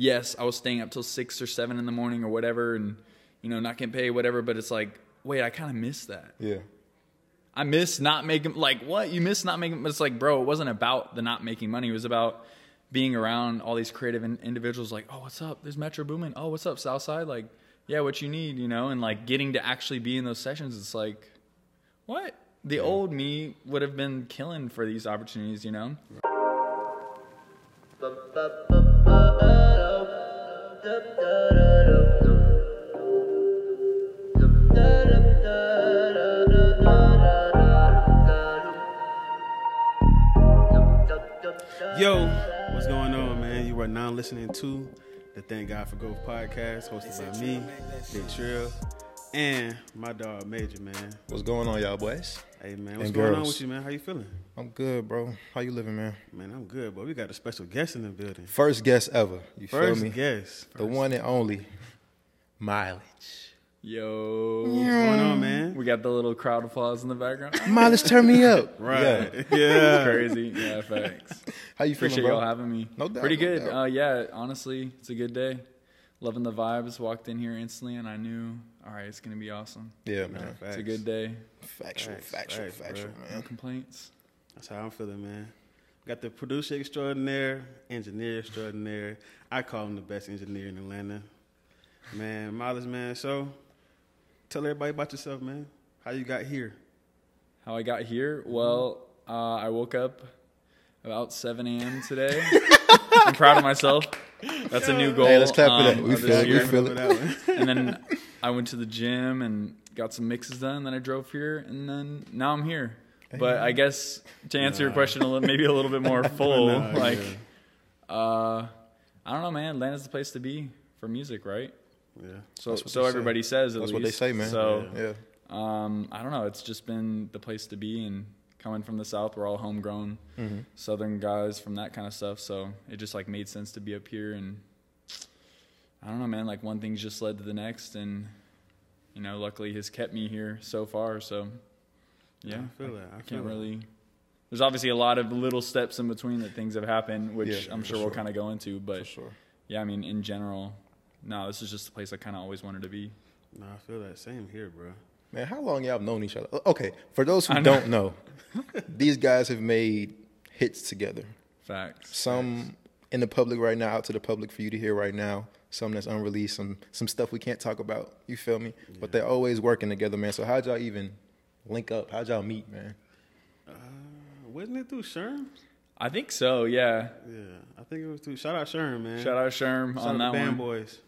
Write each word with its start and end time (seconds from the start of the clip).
yes, 0.00 0.34
I 0.38 0.44
was 0.44 0.56
staying 0.56 0.80
up 0.80 0.90
till 0.90 1.02
six 1.02 1.40
or 1.40 1.46
seven 1.46 1.78
in 1.78 1.86
the 1.86 1.92
morning 1.92 2.24
or 2.24 2.28
whatever, 2.28 2.74
and 2.74 2.96
you 3.42 3.50
know, 3.50 3.60
not 3.60 3.76
getting 3.76 3.92
paid, 3.92 4.10
whatever. 4.10 4.42
But 4.42 4.56
it's 4.56 4.70
like, 4.70 4.98
wait, 5.22 5.42
I 5.42 5.50
kind 5.50 5.70
of 5.70 5.76
miss 5.76 6.06
that. 6.06 6.34
Yeah. 6.38 6.58
I 7.54 7.64
miss 7.64 8.00
not 8.00 8.24
making 8.24 8.54
like 8.54 8.82
what 8.84 9.10
you 9.10 9.20
miss 9.20 9.44
not 9.44 9.58
making. 9.58 9.82
But 9.82 9.90
it's 9.90 10.00
like, 10.00 10.18
bro, 10.18 10.40
it 10.40 10.46
wasn't 10.46 10.70
about 10.70 11.14
the 11.14 11.22
not 11.22 11.44
making 11.44 11.70
money. 11.70 11.88
It 11.88 11.92
was 11.92 12.04
about 12.04 12.46
being 12.90 13.14
around 13.14 13.60
all 13.60 13.74
these 13.74 13.90
creative 13.90 14.24
in- 14.24 14.38
individuals. 14.42 14.90
Like, 14.90 15.06
oh, 15.10 15.20
what's 15.20 15.42
up? 15.42 15.62
There's 15.62 15.76
Metro 15.76 16.04
Boomin. 16.04 16.32
Oh, 16.34 16.48
what's 16.48 16.66
up, 16.66 16.78
Southside? 16.78 17.26
Like, 17.26 17.46
yeah, 17.86 18.00
what 18.00 18.22
you 18.22 18.28
need, 18.28 18.56
you 18.56 18.68
know, 18.68 18.88
and 18.88 19.00
like 19.00 19.26
getting 19.26 19.52
to 19.52 19.64
actually 19.64 19.98
be 19.98 20.16
in 20.16 20.24
those 20.24 20.38
sessions. 20.38 20.76
It's 20.76 20.94
like, 20.94 21.30
what? 22.06 22.34
The 22.64 22.80
old 22.80 23.10
me 23.12 23.56
would 23.64 23.82
have 23.82 23.96
been 23.96 24.26
killing 24.28 24.68
for 24.68 24.84
these 24.84 25.06
opportunities, 25.06 25.64
you 25.64 25.72
know. 25.72 25.96
Yo, 30.90 30.96
what's 42.72 42.88
going 42.88 43.14
on, 43.14 43.40
man? 43.40 43.68
You 43.68 43.80
are 43.80 43.86
now 43.86 44.10
listening 44.10 44.48
to 44.54 44.88
the 45.36 45.42
Thank 45.42 45.68
God 45.68 45.88
for 45.88 45.94
Growth 45.94 46.26
podcast, 46.26 46.90
hosted 46.90 47.32
by 47.32 47.38
me, 47.38 47.62
Big 48.12 48.28
Trill, 48.28 48.72
and 49.32 49.76
my 49.94 50.12
dog 50.12 50.48
Major, 50.48 50.82
man. 50.82 51.12
What's 51.28 51.44
going 51.44 51.68
on, 51.68 51.80
y'all 51.80 51.98
boys? 51.98 52.42
Hey, 52.62 52.74
man, 52.76 52.98
what's 52.98 53.06
And 53.06 53.14
going 53.14 53.34
on 53.34 53.42
with 53.42 53.58
you, 53.60 53.68
man? 53.68 53.82
How 53.82 53.88
you 53.88 53.98
feeling? 53.98 54.26
I'm 54.56 54.68
good, 54.68 55.08
bro. 55.08 55.32
How 55.54 55.60
you 55.60 55.70
living, 55.70 55.96
man? 55.96 56.14
Man, 56.32 56.50
I'm 56.52 56.64
good, 56.64 56.94
but 56.94 57.06
we 57.06 57.14
got 57.14 57.30
a 57.30 57.34
special 57.34 57.64
guest 57.64 57.96
in 57.96 58.02
the 58.02 58.10
building. 58.10 58.46
First 58.46 58.84
guest 58.84 59.08
ever. 59.14 59.40
You 59.58 59.66
First 59.66 60.00
feel 60.00 60.10
me? 60.10 60.14
guest. 60.14 60.66
The 60.74 60.84
one 60.84 61.12
and 61.12 61.22
only 61.22 61.66
mileage. 62.58 63.00
Yo, 63.82 64.64
What's 64.68 64.90
going 64.90 65.20
on, 65.20 65.40
man? 65.40 65.74
we 65.74 65.86
got 65.86 66.02
the 66.02 66.10
little 66.10 66.34
crowd 66.34 66.62
applause 66.66 67.02
in 67.02 67.08
the 67.08 67.14
background. 67.14 67.58
Mileage, 67.68 68.02
turn 68.04 68.26
me 68.26 68.44
up. 68.44 68.74
Right. 68.78 69.00
Yeah. 69.00 69.42
Yeah. 69.56 70.04
Crazy, 70.04 70.52
yeah, 70.54 70.82
thanks. 70.82 71.42
How 71.76 71.86
you 71.86 71.94
feeling, 71.94 72.12
Appreciate 72.12 72.24
bro? 72.24 72.38
y'all 72.40 72.46
having 72.46 72.70
me. 72.70 72.88
No 72.98 73.08
doubt, 73.08 73.20
Pretty 73.22 73.36
no 73.36 73.40
good. 73.40 73.58
doubt. 73.64 73.72
Uh, 73.80 73.84
yeah, 73.86 74.24
honestly, 74.34 74.92
it's 75.00 75.08
a 75.08 75.14
good 75.14 75.32
day. 75.32 75.60
Loving 76.20 76.42
the 76.42 76.52
vibes. 76.52 77.00
Walked 77.00 77.28
in 77.30 77.38
here 77.38 77.56
instantly, 77.56 77.96
and 77.96 78.06
I 78.06 78.18
knew, 78.18 78.58
all 78.86 78.92
right, 78.94 79.04
it's 79.06 79.20
gonna 79.20 79.36
be 79.36 79.50
awesome. 79.50 79.92
yeah, 80.06 80.26
man. 80.26 80.56
It's 80.62 80.76
a 80.76 80.82
good 80.82 81.04
day. 81.04 81.34
Factual, 81.60 82.14
Facts, 82.14 82.30
factual, 82.30 82.64
facts, 82.66 82.76
factual, 82.78 83.10
bro. 83.10 83.24
No 83.28 83.34
man. 83.34 83.42
complaints. 83.42 84.10
That's 84.54 84.68
how 84.68 84.76
I'm 84.82 84.90
feeling, 84.90 85.22
man. 85.22 85.52
Got 86.06 86.22
the 86.22 86.30
producer 86.30 86.74
extraordinaire, 86.76 87.64
engineer 87.90 88.38
extraordinaire. 88.40 89.18
I 89.52 89.62
call 89.62 89.84
him 89.86 89.94
the 89.94 90.00
best 90.00 90.28
engineer 90.28 90.68
in 90.68 90.78
Atlanta. 90.78 91.22
Man, 92.14 92.54
Miles, 92.54 92.86
man. 92.86 93.14
So, 93.14 93.48
tell 94.48 94.62
everybody 94.62 94.90
about 94.90 95.12
yourself, 95.12 95.40
man. 95.42 95.66
How 96.04 96.10
you 96.12 96.24
got 96.24 96.42
here? 96.42 96.74
How 97.64 97.76
I 97.76 97.82
got 97.82 98.02
here? 98.02 98.42
Well, 98.46 98.98
uh, 99.28 99.56
I 99.56 99.68
woke 99.68 99.94
up 99.94 100.20
about 101.04 101.32
7 101.32 101.66
a.m. 101.66 102.02
today. 102.08 102.42
I'm 103.26 103.34
proud 103.34 103.58
of 103.58 103.62
myself. 103.62 104.04
That's 104.70 104.88
a 104.88 104.96
new 104.96 105.12
goal. 105.12 105.26
Hey, 105.26 105.38
let's 105.38 105.52
clap 105.52 105.68
for 105.68 105.84
that. 105.84 105.98
um, 105.98 106.08
We 106.08 106.14
of 106.14 106.20
feel 106.20 106.30
it, 106.30 106.46
we 106.48 106.58
feel 106.60 106.86
it. 106.86 106.90
Remember 106.90 107.14
that 107.14 107.46
one? 107.46 107.58
and 107.58 107.68
then 107.68 108.04
I 108.42 108.50
went 108.50 108.68
to 108.68 108.76
the 108.76 108.86
gym 108.86 109.42
and 109.42 109.74
got 109.94 110.14
some 110.14 110.28
mixes 110.28 110.60
done. 110.60 110.84
Then 110.84 110.94
I 110.94 110.98
drove 110.98 111.30
here, 111.30 111.58
and 111.58 111.88
then 111.88 112.24
now 112.32 112.52
I'm 112.52 112.64
here. 112.64 112.96
But 113.38 113.58
I 113.58 113.72
guess 113.72 114.20
to 114.50 114.58
answer 114.58 114.82
your 114.82 114.92
question, 114.92 115.22
a 115.22 115.26
little, 115.26 115.46
maybe 115.46 115.64
a 115.64 115.72
little 115.72 115.90
bit 115.90 116.02
more 116.02 116.24
full, 116.38 116.66
Nah, 116.80 116.98
like, 116.98 117.18
yeah. 117.20 118.14
uh, 118.14 118.66
I 119.24 119.32
don't 119.32 119.42
know, 119.42 119.50
man. 119.52 119.76
Atlanta's 119.76 120.02
the 120.02 120.08
place 120.08 120.32
to 120.32 120.40
be 120.40 120.70
for 120.98 121.06
music, 121.08 121.46
right? 121.46 121.72
Yeah. 122.20 122.28
So, 122.58 122.74
so 122.76 123.00
they 123.00 123.04
say. 123.04 123.08
everybody 123.08 123.42
says. 123.42 123.76
At 123.76 123.80
That's 123.82 123.92
what 123.92 124.02
they 124.02 124.10
say, 124.10 124.32
man. 124.32 124.48
So, 124.50 124.88
Yeah. 124.96 125.12
um, 125.48 126.08
I 126.10 126.22
don't 126.22 126.32
know. 126.32 126.46
It's 126.46 126.62
just 126.62 126.86
been 126.86 127.28
the 127.32 127.38
place 127.38 127.66
to 127.68 127.76
be, 127.76 128.04
and 128.04 128.26
coming 128.58 128.82
from 128.82 128.96
the 128.98 129.04
south, 129.04 129.36
we're 129.36 129.46
all 129.46 129.58
homegrown 129.58 130.18
Mm-hmm. 130.38 130.58
southern 130.74 131.20
guys 131.20 131.60
from 131.60 131.76
that 131.76 131.92
kind 131.92 132.06
of 132.06 132.12
stuff. 132.14 132.40
So 132.40 132.70
it 132.90 132.96
just 132.96 133.14
like 133.14 133.28
made 133.28 133.48
sense 133.48 133.70
to 133.72 133.80
be 133.80 133.94
up 133.94 134.08
here, 134.08 134.32
and 134.32 134.58
I 136.02 136.08
don't 136.08 136.18
know, 136.18 136.26
man. 136.26 136.46
Like 136.46 136.62
one 136.62 136.80
thing's 136.80 137.00
just 137.02 137.20
led 137.22 137.38
to 137.38 137.44
the 137.44 137.52
next, 137.54 137.94
and 137.94 138.26
you 139.14 139.22
know, 139.22 139.38
luckily 139.38 139.72
has 139.74 139.90
kept 139.90 140.12
me 140.14 140.28
here 140.28 140.58
so 140.62 140.86
far. 140.86 141.20
So 141.20 141.48
yeah, 142.42 142.58
I 142.58 142.78
feel 142.82 142.94
that. 142.94 143.10
I 143.12 143.18
I 143.18 143.20
can't 143.22 143.42
that. 143.42 143.48
really. 143.48 143.80
There's 144.50 144.60
obviously 144.60 144.88
a 144.88 144.96
lot 144.96 145.18
of 145.18 145.30
little 145.30 145.62
steps 145.62 145.98
in 146.00 146.08
between 146.08 146.40
that 146.40 146.54
things 146.54 146.74
have 146.74 146.84
happened, 146.84 147.36
which 147.36 147.66
Yeah, 147.66 147.72
I'm 147.72 147.82
for 147.82 147.88
sure 147.88 147.98
we'll 147.98 148.10
kind 148.10 148.26
of 148.28 148.34
go 148.34 148.48
into. 148.50 148.80
But 148.80 149.00
For 149.00 149.04
sure. 149.04 149.30
yeah, 149.68 149.80
I 149.80 149.84
mean, 149.84 150.02
in 150.02 150.22
general, 150.24 150.72
no, 151.22 151.46
this 151.46 151.62
is 151.62 151.70
just 151.70 151.86
the 151.86 151.92
place 151.92 152.12
I 152.12 152.16
kind 152.16 152.34
of 152.34 152.42
always 152.42 152.62
wanted 152.64 152.82
to 152.82 152.88
be. 152.88 153.12
Nah, 153.56 153.66
I 153.66 153.78
feel 153.86 154.00
that. 154.00 154.18
Same 154.18 154.48
here, 154.50 154.70
bro. 154.74 154.90
Man, 155.32 155.46
how 155.46 155.60
long 155.60 155.84
y'all 155.84 155.92
have 155.92 156.02
known 156.02 156.24
each 156.24 156.36
other? 156.36 156.48
Okay, 156.66 156.90
for 157.12 157.24
those 157.24 157.46
who 157.46 157.54
know. 157.54 157.62
don't 157.62 157.86
know, 157.88 158.14
these 158.88 159.16
guys 159.16 159.46
have 159.46 159.60
made 159.60 160.14
hits 160.50 160.88
together. 160.88 161.24
Facts. 161.62 162.16
Some 162.16 162.74
in 163.12 163.20
the 163.20 163.28
public 163.28 163.60
right 163.60 163.78
now, 163.78 163.88
out 163.90 164.04
to 164.04 164.12
the 164.12 164.18
public 164.18 164.50
for 164.50 164.62
you 164.62 164.70
to 164.70 164.78
hear 164.78 164.94
right 164.94 165.14
now. 165.14 165.46
Some 165.70 165.92
that's 165.92 166.06
unreleased, 166.06 166.56
some 166.56 166.78
some 166.90 167.06
stuff 167.06 167.30
we 167.30 167.38
can't 167.38 167.60
talk 167.60 167.78
about. 167.78 168.12
You 168.26 168.36
feel 168.36 168.58
me? 168.58 168.74
But 168.98 169.12
they're 169.12 169.26
always 169.26 169.60
working 169.60 169.88
together, 169.88 170.16
man. 170.16 170.32
So 170.32 170.44
how'd 170.44 170.66
y'all 170.66 170.78
even 170.78 171.12
link 171.66 171.90
up? 171.92 172.10
How'd 172.10 172.28
y'all 172.28 172.42
meet, 172.42 172.68
man? 172.70 172.94
Uh, 173.68 173.72
wasn't 174.48 174.78
it 174.78 174.88
through 174.88 175.02
Sherm? 175.02 175.46
I 175.96 176.08
think 176.08 176.32
so. 176.32 176.64
Yeah. 176.64 177.08
Yeah, 177.30 177.38
I 177.78 177.84
think 177.84 178.02
it 178.02 178.06
was 178.08 178.20
through. 178.20 178.36
Shout 178.36 178.56
out 178.56 178.66
Sherm, 178.66 179.02
man. 179.02 179.22
Shout 179.22 179.36
out 179.36 179.52
Sherm 179.52 179.94
Shout 179.94 180.06
on 180.06 180.20
out 180.20 180.32
that 180.32 180.38
the 180.38 180.44
Band 180.44 180.58
one. 180.58 180.68
Boys. 180.80 180.98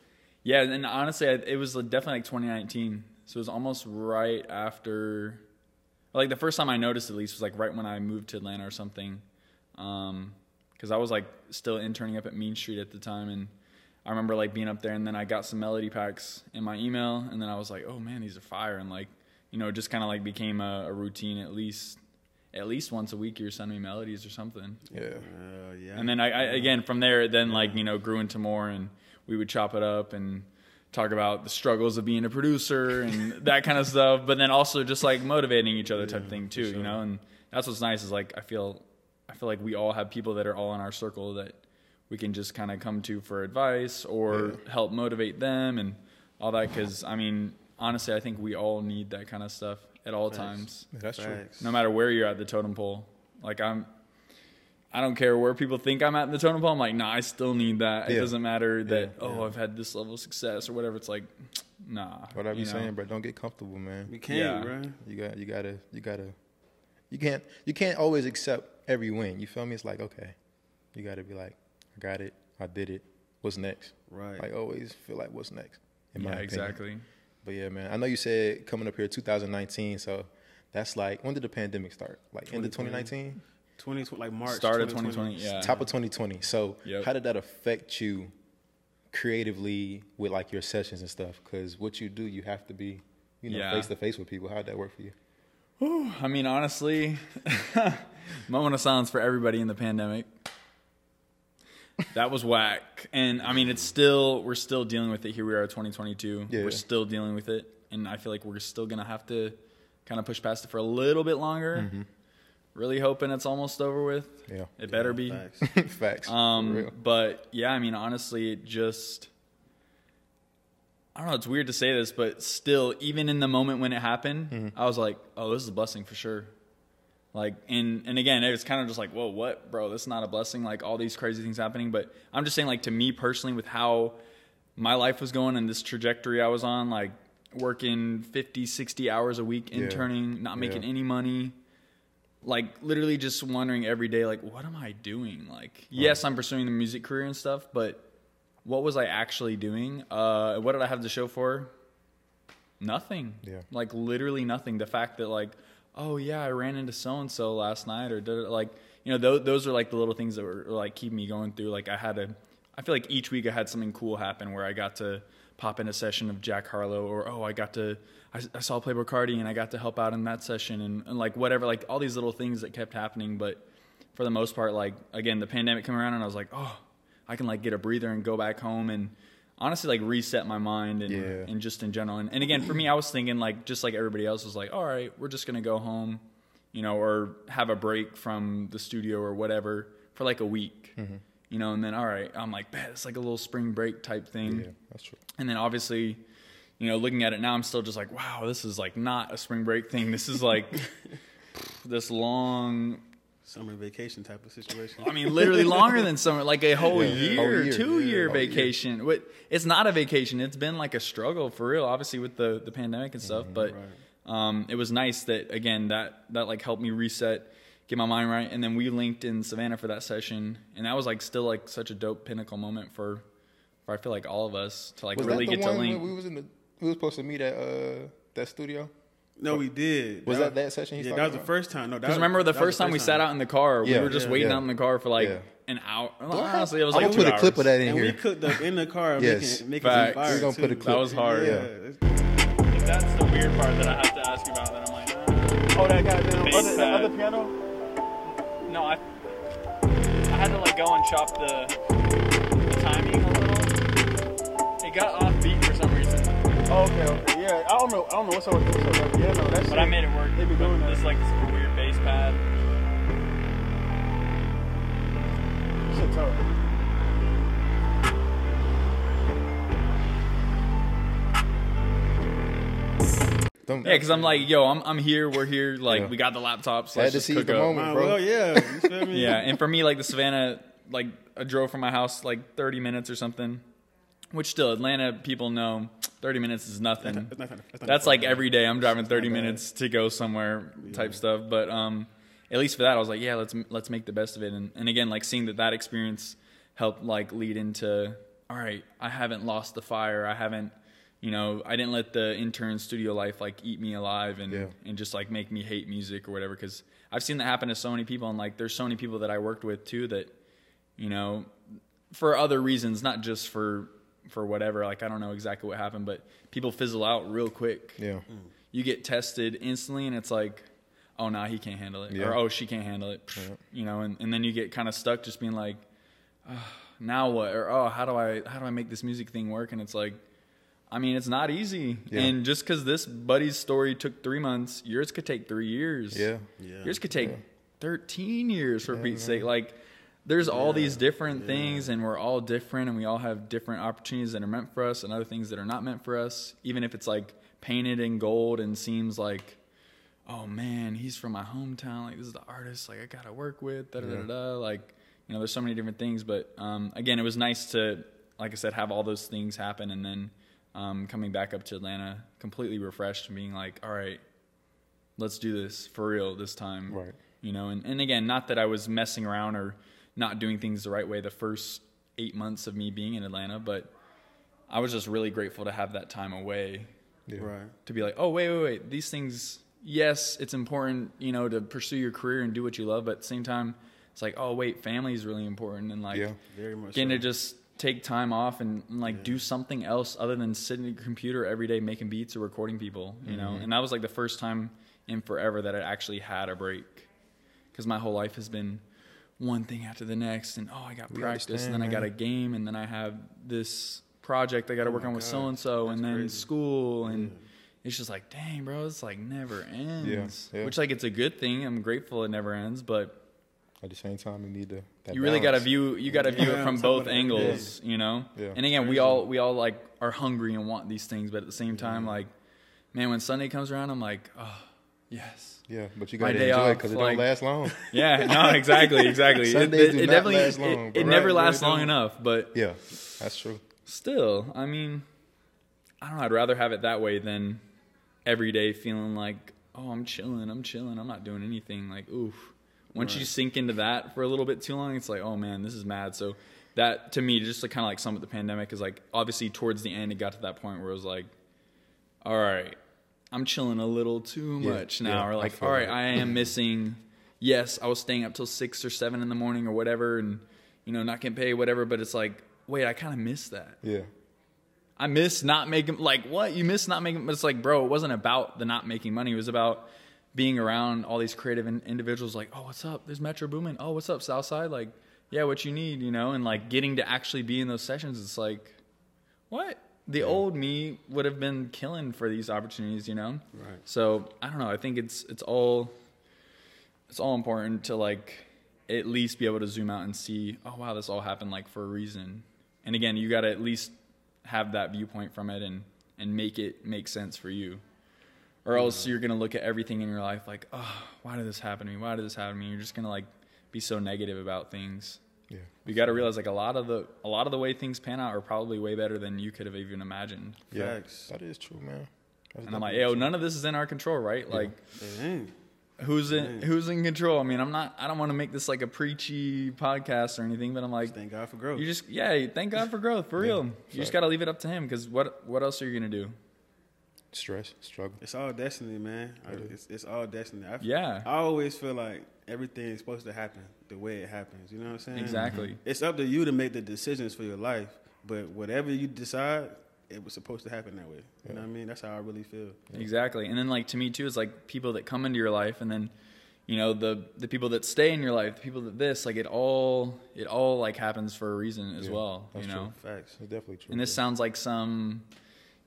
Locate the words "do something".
389.24-389.84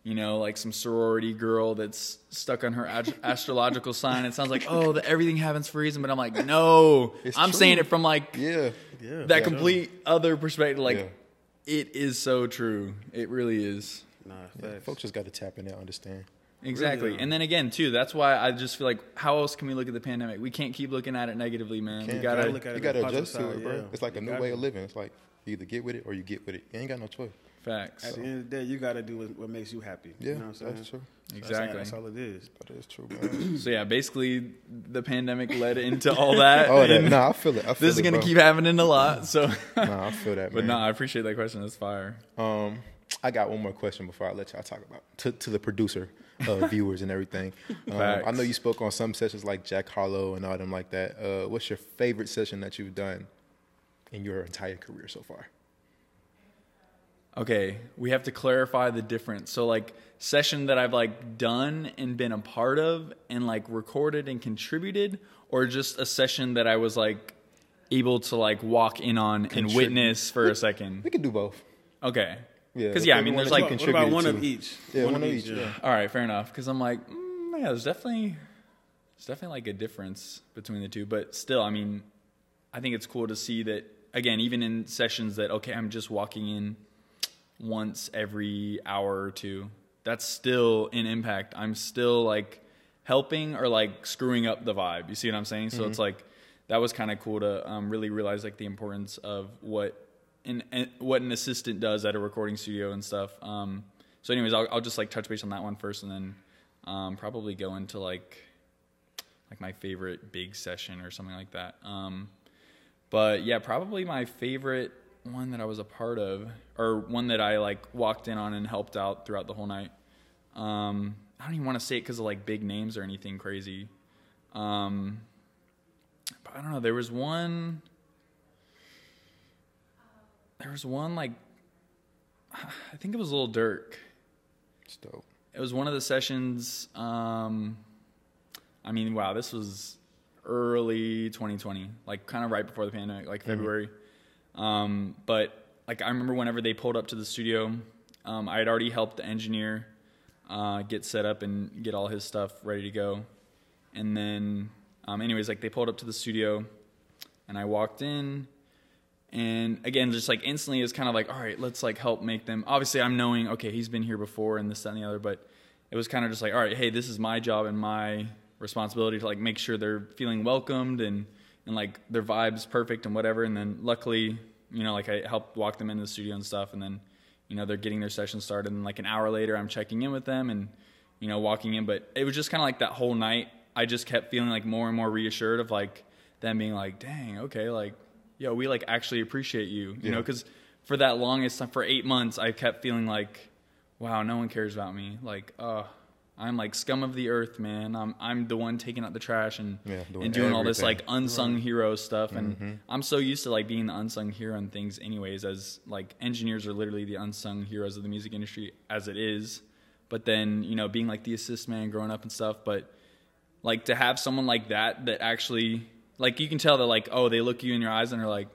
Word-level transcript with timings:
you 0.05 0.15
know, 0.15 0.37
like 0.37 0.55
some 0.55 0.71
sorority 0.71 1.33
girl 1.33 1.75
that's 1.75 2.19
stuck 2.29 2.63
on 2.63 2.71
her 2.73 2.85
ast- 2.87 3.13
astrological 3.23 3.91
sign. 3.91 4.23
It 4.23 4.33
sounds 4.35 4.49
like, 4.51 4.65
oh, 4.69 4.93
the, 4.93 5.03
everything 5.03 5.35
happens 5.35 5.67
for 5.67 5.79
a 5.79 5.81
reason. 5.81 6.01
But 6.01 6.11
I'm 6.11 6.17
like, 6.17 6.45
no, 6.45 7.15
It's 7.25 7.37
I'm 7.37 7.49
true. 7.49 7.57
saying 7.59 7.79
it 7.79 7.87
from 7.87 8.03
like 8.03 8.37
yeah, 8.37 8.69
Yeah. 9.01 9.23
that 9.25 9.43
for 9.43 9.49
complete 9.49 9.91
other 10.05 10.37
perspective. 10.37 10.77
Like, 10.77 10.97
Yeah. 10.99 11.73
it 11.73 11.95
is 11.95 12.19
so 12.19 12.45
true. 12.47 12.93
It 13.11 13.29
really 13.29 13.65
is. 13.65 14.03
Nah, 14.25 14.35
yeah. 14.63 14.79
Folks 14.79 15.01
just 15.01 15.13
got 15.13 15.25
to 15.25 15.31
tap 15.31 15.57
in 15.57 15.67
and 15.67 15.75
understand. 15.75 16.23
Exactly. 16.63 17.09
Really, 17.09 17.21
and 17.21 17.31
then 17.31 17.41
again, 17.41 17.69
too, 17.69 17.91
that's 17.91 18.13
why 18.15 18.37
I 18.37 18.51
just 18.51 18.77
feel 18.77 18.85
like, 18.85 18.99
how 19.15 19.37
else 19.37 19.55
can 19.55 19.67
we 19.67 19.73
look 19.75 19.87
at 19.87 19.93
the 19.93 19.99
pandemic? 19.99 20.39
We 20.39 20.49
can't 20.51 20.73
keep 20.73 20.89
looking 20.91 21.15
at 21.15 21.29
it 21.29 21.37
negatively, 21.37 21.79
man. 21.81 22.01
we 22.01 22.07
Can't- 22.07 22.21
gotta, 22.23 22.41
gotta 22.43 22.51
look 22.53 22.65
at 22.65 22.71
You 22.71 22.77
it 22.77 22.81
got 22.81 22.91
to 22.93 23.01
positive 23.03 23.23
adjust 23.23 23.35
to 23.35 23.49
it, 23.49 23.53
side, 23.55 23.63
bro. 23.63 23.75
yeah. 23.75 23.81
It's 23.93 24.01
like 24.01 24.15
a 24.17 24.21
new 24.21 24.31
gotta. 24.31 24.41
way 24.41 24.51
of 24.51 24.59
living. 24.59 24.83
It's 24.83 24.95
like 24.95 25.11
you 25.45 25.53
either 25.53 25.65
get 25.65 25.83
with 25.83 25.95
it 25.95 26.03
or 26.07 26.13
you 26.13 26.23
get 26.23 26.45
with 26.45 26.55
it. 26.55 26.63
You 26.71 26.79
ain't 26.79 26.89
got 26.89 26.99
no 26.99 27.07
choice. 27.07 27.29
Facts. 27.65 28.05
At 28.05 28.15
the 28.15 28.21
end 28.21 28.39
of 28.39 28.49
the 28.49 28.57
day, 28.57 28.63
you 28.63 28.77
got 28.77 28.93
to 28.93 29.01
do 29.01 29.17
what, 29.17 29.37
what 29.37 29.49
makes 29.49 29.73
you 29.73 29.81
happy. 29.81 30.13
Yeah, 30.19 30.27
you 30.27 30.33
know 30.35 30.39
what 30.41 30.47
I'm 30.47 30.53
saying? 30.53 30.75
that's 30.75 30.89
true. 30.89 31.01
Exactly. 31.35 31.77
That's, 31.77 31.91
all 31.91 32.05
it 32.05 32.17
is. 32.17 32.49
That 32.59 32.77
is 32.77 32.85
true, 32.85 33.07
man. 33.09 33.57
So 33.57 33.69
yeah, 33.71 33.83
basically, 33.83 34.51
the 34.69 35.01
pandemic 35.01 35.49
led 35.57 35.77
into 35.77 36.13
all 36.13 36.37
that. 36.37 36.69
oh, 36.69 36.85
that, 36.87 37.03
nah, 37.03 37.29
I 37.29 37.33
feel 37.33 37.57
it. 37.57 37.65
I 37.67 37.73
feel 37.73 37.87
this 37.87 37.95
is 37.95 38.01
gonna 38.01 38.17
bro. 38.17 38.25
keep 38.25 38.37
happening 38.37 38.79
a 38.79 38.85
lot. 38.85 39.25
So, 39.25 39.47
Nah, 39.75 40.07
I 40.07 40.11
feel 40.11 40.35
that, 40.35 40.51
but 40.53 40.65
man. 40.65 40.67
no, 40.67 40.77
I 40.77 40.89
appreciate 40.89 41.23
that 41.23 41.35
question. 41.35 41.61
That's 41.61 41.75
fire. 41.75 42.17
Um, 42.37 42.79
I 43.23 43.31
got 43.31 43.49
one 43.49 43.61
more 43.61 43.73
question 43.73 44.05
before 44.05 44.29
I 44.29 44.33
let 44.33 44.53
y'all 44.53 44.61
talk 44.61 44.81
about 44.87 45.01
to, 45.17 45.31
to 45.31 45.49
the 45.49 45.59
producer, 45.59 46.09
uh, 46.47 46.67
viewers, 46.67 47.01
and 47.01 47.09
everything. 47.09 47.53
Um, 47.91 48.01
I 48.01 48.31
know 48.31 48.43
you 48.43 48.53
spoke 48.53 48.81
on 48.81 48.91
some 48.91 49.13
sessions 49.13 49.43
like 49.43 49.63
Jack 49.63 49.89
Harlow 49.89 50.35
and 50.35 50.45
all 50.45 50.57
them 50.57 50.71
like 50.71 50.91
that. 50.91 51.17
Uh, 51.19 51.49
what's 51.49 51.69
your 51.69 51.77
favorite 51.77 52.29
session 52.29 52.59
that 52.59 52.77
you've 52.77 52.95
done 52.95 53.25
in 54.11 54.23
your 54.23 54.41
entire 54.41 54.75
career 54.75 55.07
so 55.07 55.21
far? 55.21 55.47
Okay, 57.37 57.79
we 57.97 58.11
have 58.11 58.23
to 58.23 58.31
clarify 58.31 58.91
the 58.91 59.01
difference. 59.01 59.51
So 59.51 59.65
like 59.65 59.93
session 60.19 60.67
that 60.67 60.77
I've 60.77 60.93
like 60.93 61.37
done 61.37 61.91
and 61.97 62.15
been 62.15 62.31
a 62.31 62.37
part 62.37 62.79
of 62.79 63.13
and 63.29 63.45
like 63.45 63.65
recorded 63.67 64.29
and 64.29 64.41
contributed 64.41 65.19
or 65.49 65.65
just 65.65 65.99
a 65.99 66.05
session 66.05 66.53
that 66.53 66.67
I 66.67 66.77
was 66.77 66.95
like 66.95 67.33
able 67.91 68.19
to 68.21 68.35
like 68.35 68.63
walk 68.63 68.99
in 68.99 69.17
on 69.17 69.47
and 69.47 69.73
witness 69.73 70.31
for 70.31 70.49
a 70.49 70.55
second. 70.55 71.03
We 71.03 71.09
can 71.09 71.21
do 71.21 71.31
both. 71.31 71.61
Okay. 72.01 72.37
Yeah, 72.73 72.91
Cuz 72.91 73.05
yeah, 73.05 73.17
I 73.17 73.21
mean 73.21 73.35
there's 73.35 73.51
like 73.51 73.69
what, 73.69 73.79
what 73.79 73.89
about 73.89 74.11
one 74.11 74.23
to- 74.25 74.31
of 74.31 74.43
each? 74.43 74.75
Yeah, 74.93 75.05
one 75.05 75.15
of 75.15 75.23
each, 75.23 75.47
yeah. 75.47 75.73
all 75.83 75.91
right, 75.91 76.09
fair 76.11 76.23
enough 76.23 76.53
cuz 76.53 76.67
I'm 76.67 76.79
like 76.79 77.05
mm, 77.09 77.59
yeah, 77.59 77.67
there's 77.67 77.83
definitely 77.83 78.35
there's 79.15 79.25
definitely 79.27 79.55
like 79.57 79.67
a 79.67 79.73
difference 79.73 80.41
between 80.55 80.81
the 80.81 80.89
two, 80.89 81.05
but 81.05 81.35
still, 81.35 81.61
I 81.61 81.69
mean 81.69 82.03
I 82.73 82.79
think 82.81 82.95
it's 82.95 83.05
cool 83.05 83.27
to 83.27 83.35
see 83.35 83.63
that 83.63 83.85
again, 84.13 84.39
even 84.39 84.61
in 84.63 84.87
sessions 84.87 85.35
that 85.37 85.51
okay, 85.51 85.73
I'm 85.73 85.89
just 85.89 86.09
walking 86.09 86.47
in 86.49 86.75
once 87.59 88.09
every 88.13 88.79
hour 88.85 89.21
or 89.23 89.31
two. 89.31 89.69
That's 90.03 90.25
still 90.25 90.89
an 90.93 91.05
impact. 91.05 91.53
I'm 91.57 91.75
still 91.75 92.23
like 92.23 92.61
helping 93.03 93.55
or 93.55 93.67
like 93.67 94.05
screwing 94.05 94.47
up 94.47 94.65
the 94.65 94.73
vibe. 94.73 95.09
You 95.09 95.15
see 95.15 95.29
what 95.29 95.37
I'm 95.37 95.45
saying? 95.45 95.71
So 95.71 95.85
it's 95.85 95.99
like 95.99 96.23
that 96.67 96.77
was 96.77 96.93
kind 96.93 97.11
of 97.11 97.19
cool 97.19 97.39
to 97.39 97.67
um, 97.69 97.89
really 97.89 98.09
realize 98.09 98.43
like 98.43 98.57
the 98.57 98.65
importance 98.65 99.17
of 99.19 99.49
what 99.61 100.07
an, 100.45 100.63
an 100.71 100.89
what 100.99 101.21
an 101.21 101.31
assistant 101.31 101.79
does 101.79 102.05
at 102.05 102.15
a 102.15 102.19
recording 102.19 102.57
studio 102.57 102.91
and 102.91 103.03
stuff. 103.03 103.31
Um, 103.41 103.83
so, 104.21 104.33
anyways, 104.33 104.53
I'll, 104.53 104.67
I'll 104.71 104.81
just 104.81 104.97
like 104.97 105.11
touch 105.11 105.29
base 105.29 105.43
on 105.43 105.49
that 105.49 105.61
one 105.61 105.75
first, 105.75 106.03
and 106.03 106.11
then 106.11 106.35
um, 106.85 107.15
probably 107.15 107.55
go 107.55 107.75
into 107.75 107.99
like 107.99 108.37
like 109.49 109.61
my 109.61 109.71
favorite 109.71 110.31
big 110.31 110.55
session 110.55 111.01
or 111.01 111.11
something 111.11 111.35
like 111.35 111.51
that. 111.51 111.75
Um, 111.83 112.29
but 113.09 113.43
yeah, 113.43 113.59
probably 113.59 114.03
my 114.03 114.25
favorite 114.25 114.91
one 115.25 115.51
that 115.51 115.61
I 115.61 115.65
was 115.65 115.79
a 115.79 115.83
part 115.83 116.19
of, 116.19 116.47
or 116.77 116.99
one 116.99 117.27
that 117.27 117.41
I 117.41 117.57
like 117.57 117.93
walked 117.93 118.27
in 118.27 118.37
on 118.37 118.53
and 118.53 118.65
helped 118.65 118.95
out 118.95 119.25
throughout 119.25 119.47
the 119.47 119.53
whole 119.53 119.67
night. 119.67 119.91
Um, 120.55 121.15
I 121.39 121.45
don't 121.45 121.55
even 121.55 121.65
want 121.65 121.79
to 121.79 121.85
say 121.85 121.97
it 121.97 122.01
because 122.01 122.19
of 122.19 122.25
like 122.25 122.45
big 122.45 122.63
names 122.63 122.97
or 122.97 123.03
anything 123.03 123.37
crazy. 123.37 123.87
Um, 124.53 125.21
but 126.43 126.55
I 126.55 126.61
don't 126.61 126.71
know. 126.71 126.79
There 126.79 126.93
was 126.93 127.11
one. 127.11 127.81
There 130.59 130.71
was 130.71 130.85
one 130.85 131.15
like. 131.15 131.31
I 132.53 132.97
think 132.97 133.13
it 133.13 133.17
was 133.17 133.31
a 133.31 133.35
Lil 133.35 133.49
Durk. 133.49 133.95
It's 134.85 134.97
dope. 134.97 135.25
It 135.53 135.59
was 135.59 135.73
one 135.73 135.87
of 135.87 135.93
the 135.93 136.01
sessions. 136.01 136.89
Um, 136.95 137.77
I 138.83 138.91
mean, 138.91 139.13
wow, 139.13 139.33
this 139.33 139.51
was 139.51 139.97
early 140.45 141.29
2020, 141.31 141.89
like 142.05 142.25
kind 142.27 142.45
of 142.45 142.51
right 142.51 142.65
before 142.65 142.85
the 142.85 142.91
pandemic, 142.91 143.27
like 143.27 143.43
February. 143.43 143.89
Um, 144.55 145.15
but 145.25 145.65
like 145.87 146.01
I 146.01 146.07
remember 146.07 146.33
whenever 146.33 146.61
they 146.61 146.73
pulled 146.73 146.97
up 146.97 147.07
to 147.07 147.15
the 147.15 147.25
studio, 147.25 147.73
um, 148.25 148.49
I 148.49 148.57
had 148.57 148.67
already 148.67 148.89
helped 148.89 149.17
the 149.17 149.25
engineer 149.25 149.87
uh, 150.49 150.81
get 150.83 151.05
set 151.05 151.25
up 151.25 151.43
and 151.43 151.83
get 151.83 151.93
all 151.93 152.07
his 152.07 152.23
stuff 152.23 152.51
ready 152.63 152.83
to 152.83 152.91
go. 152.91 153.25
And 153.93 154.15
then, 154.15 154.69
um, 155.07 155.21
anyways, 155.21 155.47
like 155.47 155.61
they 155.61 155.69
pulled 155.69 155.89
up 155.89 155.97
to 155.97 156.05
the 156.05 156.13
studio, 156.13 156.65
and 157.47 157.57
I 157.57 157.65
walked 157.65 158.01
in, 158.01 158.47
and 159.31 159.79
again, 159.85 160.11
just 160.11 160.29
like 160.29 160.41
instantly, 160.43 160.81
it's 160.81 160.93
kind 160.93 161.07
of 161.09 161.15
like, 161.15 161.33
all 161.33 161.39
right, 161.39 161.59
let's 161.59 161.83
like 161.83 161.97
help 161.97 162.21
make 162.21 162.45
them. 162.45 162.63
Obviously, 162.67 163.01
I'm 163.01 163.17
knowing, 163.17 163.47
okay, 163.49 163.71
he's 163.71 163.89
been 163.89 164.03
here 164.03 164.17
before, 164.17 164.57
and 164.57 164.69
this, 164.69 164.83
that, 164.83 164.89
and 164.89 164.97
the 164.97 165.07
other, 165.07 165.19
but 165.19 165.47
it 165.91 165.95
was 165.95 166.07
kind 166.07 166.25
of 166.25 166.31
just 166.31 166.41
like, 166.41 166.53
all 166.53 166.59
right, 166.59 166.75
hey, 166.75 166.89
this 166.89 167.07
is 167.07 167.19
my 167.19 167.39
job 167.39 167.65
and 167.65 167.77
my 167.77 168.27
responsibility 168.59 169.19
to 169.19 169.25
like 169.25 169.37
make 169.37 169.57
sure 169.57 169.77
they're 169.77 170.07
feeling 170.15 170.43
welcomed 170.43 171.01
and 171.01 171.25
and 171.65 171.75
like 171.75 171.99
their 172.09 172.23
vibes 172.23 172.69
perfect 172.69 173.05
and 173.05 173.15
whatever. 173.15 173.43
And 173.43 173.55
then 173.55 173.79
luckily, 173.81 174.37
you 174.71 174.83
know, 174.83 174.93
like 174.93 175.09
I 175.09 175.23
helped 175.27 175.57
walk 175.57 175.77
them 175.77 175.89
into 175.89 176.01
the 176.03 176.07
studio 176.07 176.35
and 176.35 176.45
stuff, 176.45 176.73
and 176.73 176.81
then 176.81 176.99
you 177.47 177.55
know 177.55 177.65
they're 177.65 177.77
getting 177.77 177.99
their 177.99 178.09
session 178.09 178.41
started. 178.41 178.71
And 178.71 178.83
like 178.83 178.99
an 178.99 179.05
hour 179.05 179.29
later, 179.29 179.55
I'm 179.57 179.67
checking 179.67 180.01
in 180.01 180.11
with 180.11 180.25
them 180.25 180.49
and 180.49 180.69
you 181.19 181.27
know 181.27 181.39
walking 181.39 181.73
in. 181.73 181.85
But 181.85 182.09
it 182.15 182.23
was 182.23 182.35
just 182.35 182.51
kind 182.51 182.61
of 182.61 182.65
like 182.65 182.79
that 182.79 182.91
whole 182.91 183.15
night. 183.15 183.47
I 183.75 183.85
just 183.85 184.05
kept 184.05 184.31
feeling 184.31 184.49
like 184.49 184.65
more 184.65 184.87
and 184.87 184.95
more 184.95 185.09
reassured 185.09 185.59
of 185.59 185.69
like 185.71 186.03
them 186.39 186.57
being 186.57 186.73
like, 186.73 186.99
dang, 186.99 187.39
okay, 187.39 187.69
like 187.69 187.93
yo, 188.37 188.53
we 188.53 188.67
like 188.67 188.83
actually 188.87 189.21
appreciate 189.21 189.67
you, 189.69 189.91
you 189.91 189.99
Yeah. 190.03 190.11
know, 190.11 190.17
because 190.21 190.45
for 190.83 190.97
that 190.97 191.17
longest 191.17 191.57
time, 191.59 191.69
for 191.69 191.83
eight 191.83 192.05
months, 192.05 192.37
I 192.37 192.51
kept 192.51 192.81
feeling 192.83 193.05
like, 193.07 193.49
wow, 193.97 194.21
no 194.23 194.37
one 194.37 194.49
cares 194.49 194.75
about 194.75 194.93
me. 194.93 195.17
Like, 195.23 195.53
uh, 195.57 195.83
I'm 196.37 196.57
like 196.57 196.75
scum 196.75 197.01
of 197.03 197.13
the 197.15 197.29
earth, 197.29 197.59
man. 197.59 197.95
I'm 197.95 198.13
I'm 198.19 198.47
the 198.47 198.57
one 198.57 198.77
taking 198.77 199.05
out 199.05 199.13
the 199.13 199.19
trash 199.19 199.59
and 199.59 199.79
Yeah, 199.85 200.03
doing 200.11 200.25
and 200.25 200.33
doing 200.33 200.51
all 200.53 200.63
this 200.65 200.81
like 200.81 201.01
unsung 201.07 201.57
hero 201.57 201.95
stuff. 201.95 202.33
And 202.33 202.55
Mm-hmm. 202.55 202.71
I'm 202.89 203.01
so 203.03 203.17
used 203.17 203.43
to 203.43 203.51
like 203.51 203.67
being 203.67 203.85
the 203.87 203.95
unsung 203.95 204.29
hero 204.31 204.57
and 204.57 204.71
things, 204.71 204.99
anyways. 204.99 205.45
As 205.45 205.79
like 205.87 206.13
engineers 206.19 206.67
are 206.67 206.73
literally 206.73 207.05
the 207.05 207.15
unsung 207.15 207.63
heroes 207.63 207.95
of 207.97 208.03
the 208.03 208.09
music 208.09 208.33
industry 208.33 208.73
as 208.89 209.07
it 209.07 209.15
is. 209.17 209.61
But 210.09 210.25
then 210.25 210.63
you 210.63 210.75
know 210.75 210.87
being 210.89 211.07
like 211.07 211.23
the 211.23 211.33
assist 211.33 211.69
man 211.69 211.89
growing 211.89 212.11
up 212.11 212.23
and 212.23 212.31
stuff, 212.31 212.57
but 212.65 212.91
like 213.63 213.85
to 213.85 213.95
have 213.95 214.19
someone 214.19 214.45
like 214.45 214.69
that 214.69 215.05
that 215.05 215.21
actually 215.21 215.87
like 216.17 216.39
you 216.39 216.47
can 216.49 216.57
tell 216.57 216.77
that 216.77 216.85
like 216.85 217.07
oh 217.11 217.29
they 217.29 217.41
look 217.41 217.63
you 217.63 217.73
in 217.73 217.81
your 217.81 217.91
eyes 217.91 218.11
and 218.11 218.21
are 218.21 218.27
like 218.27 218.47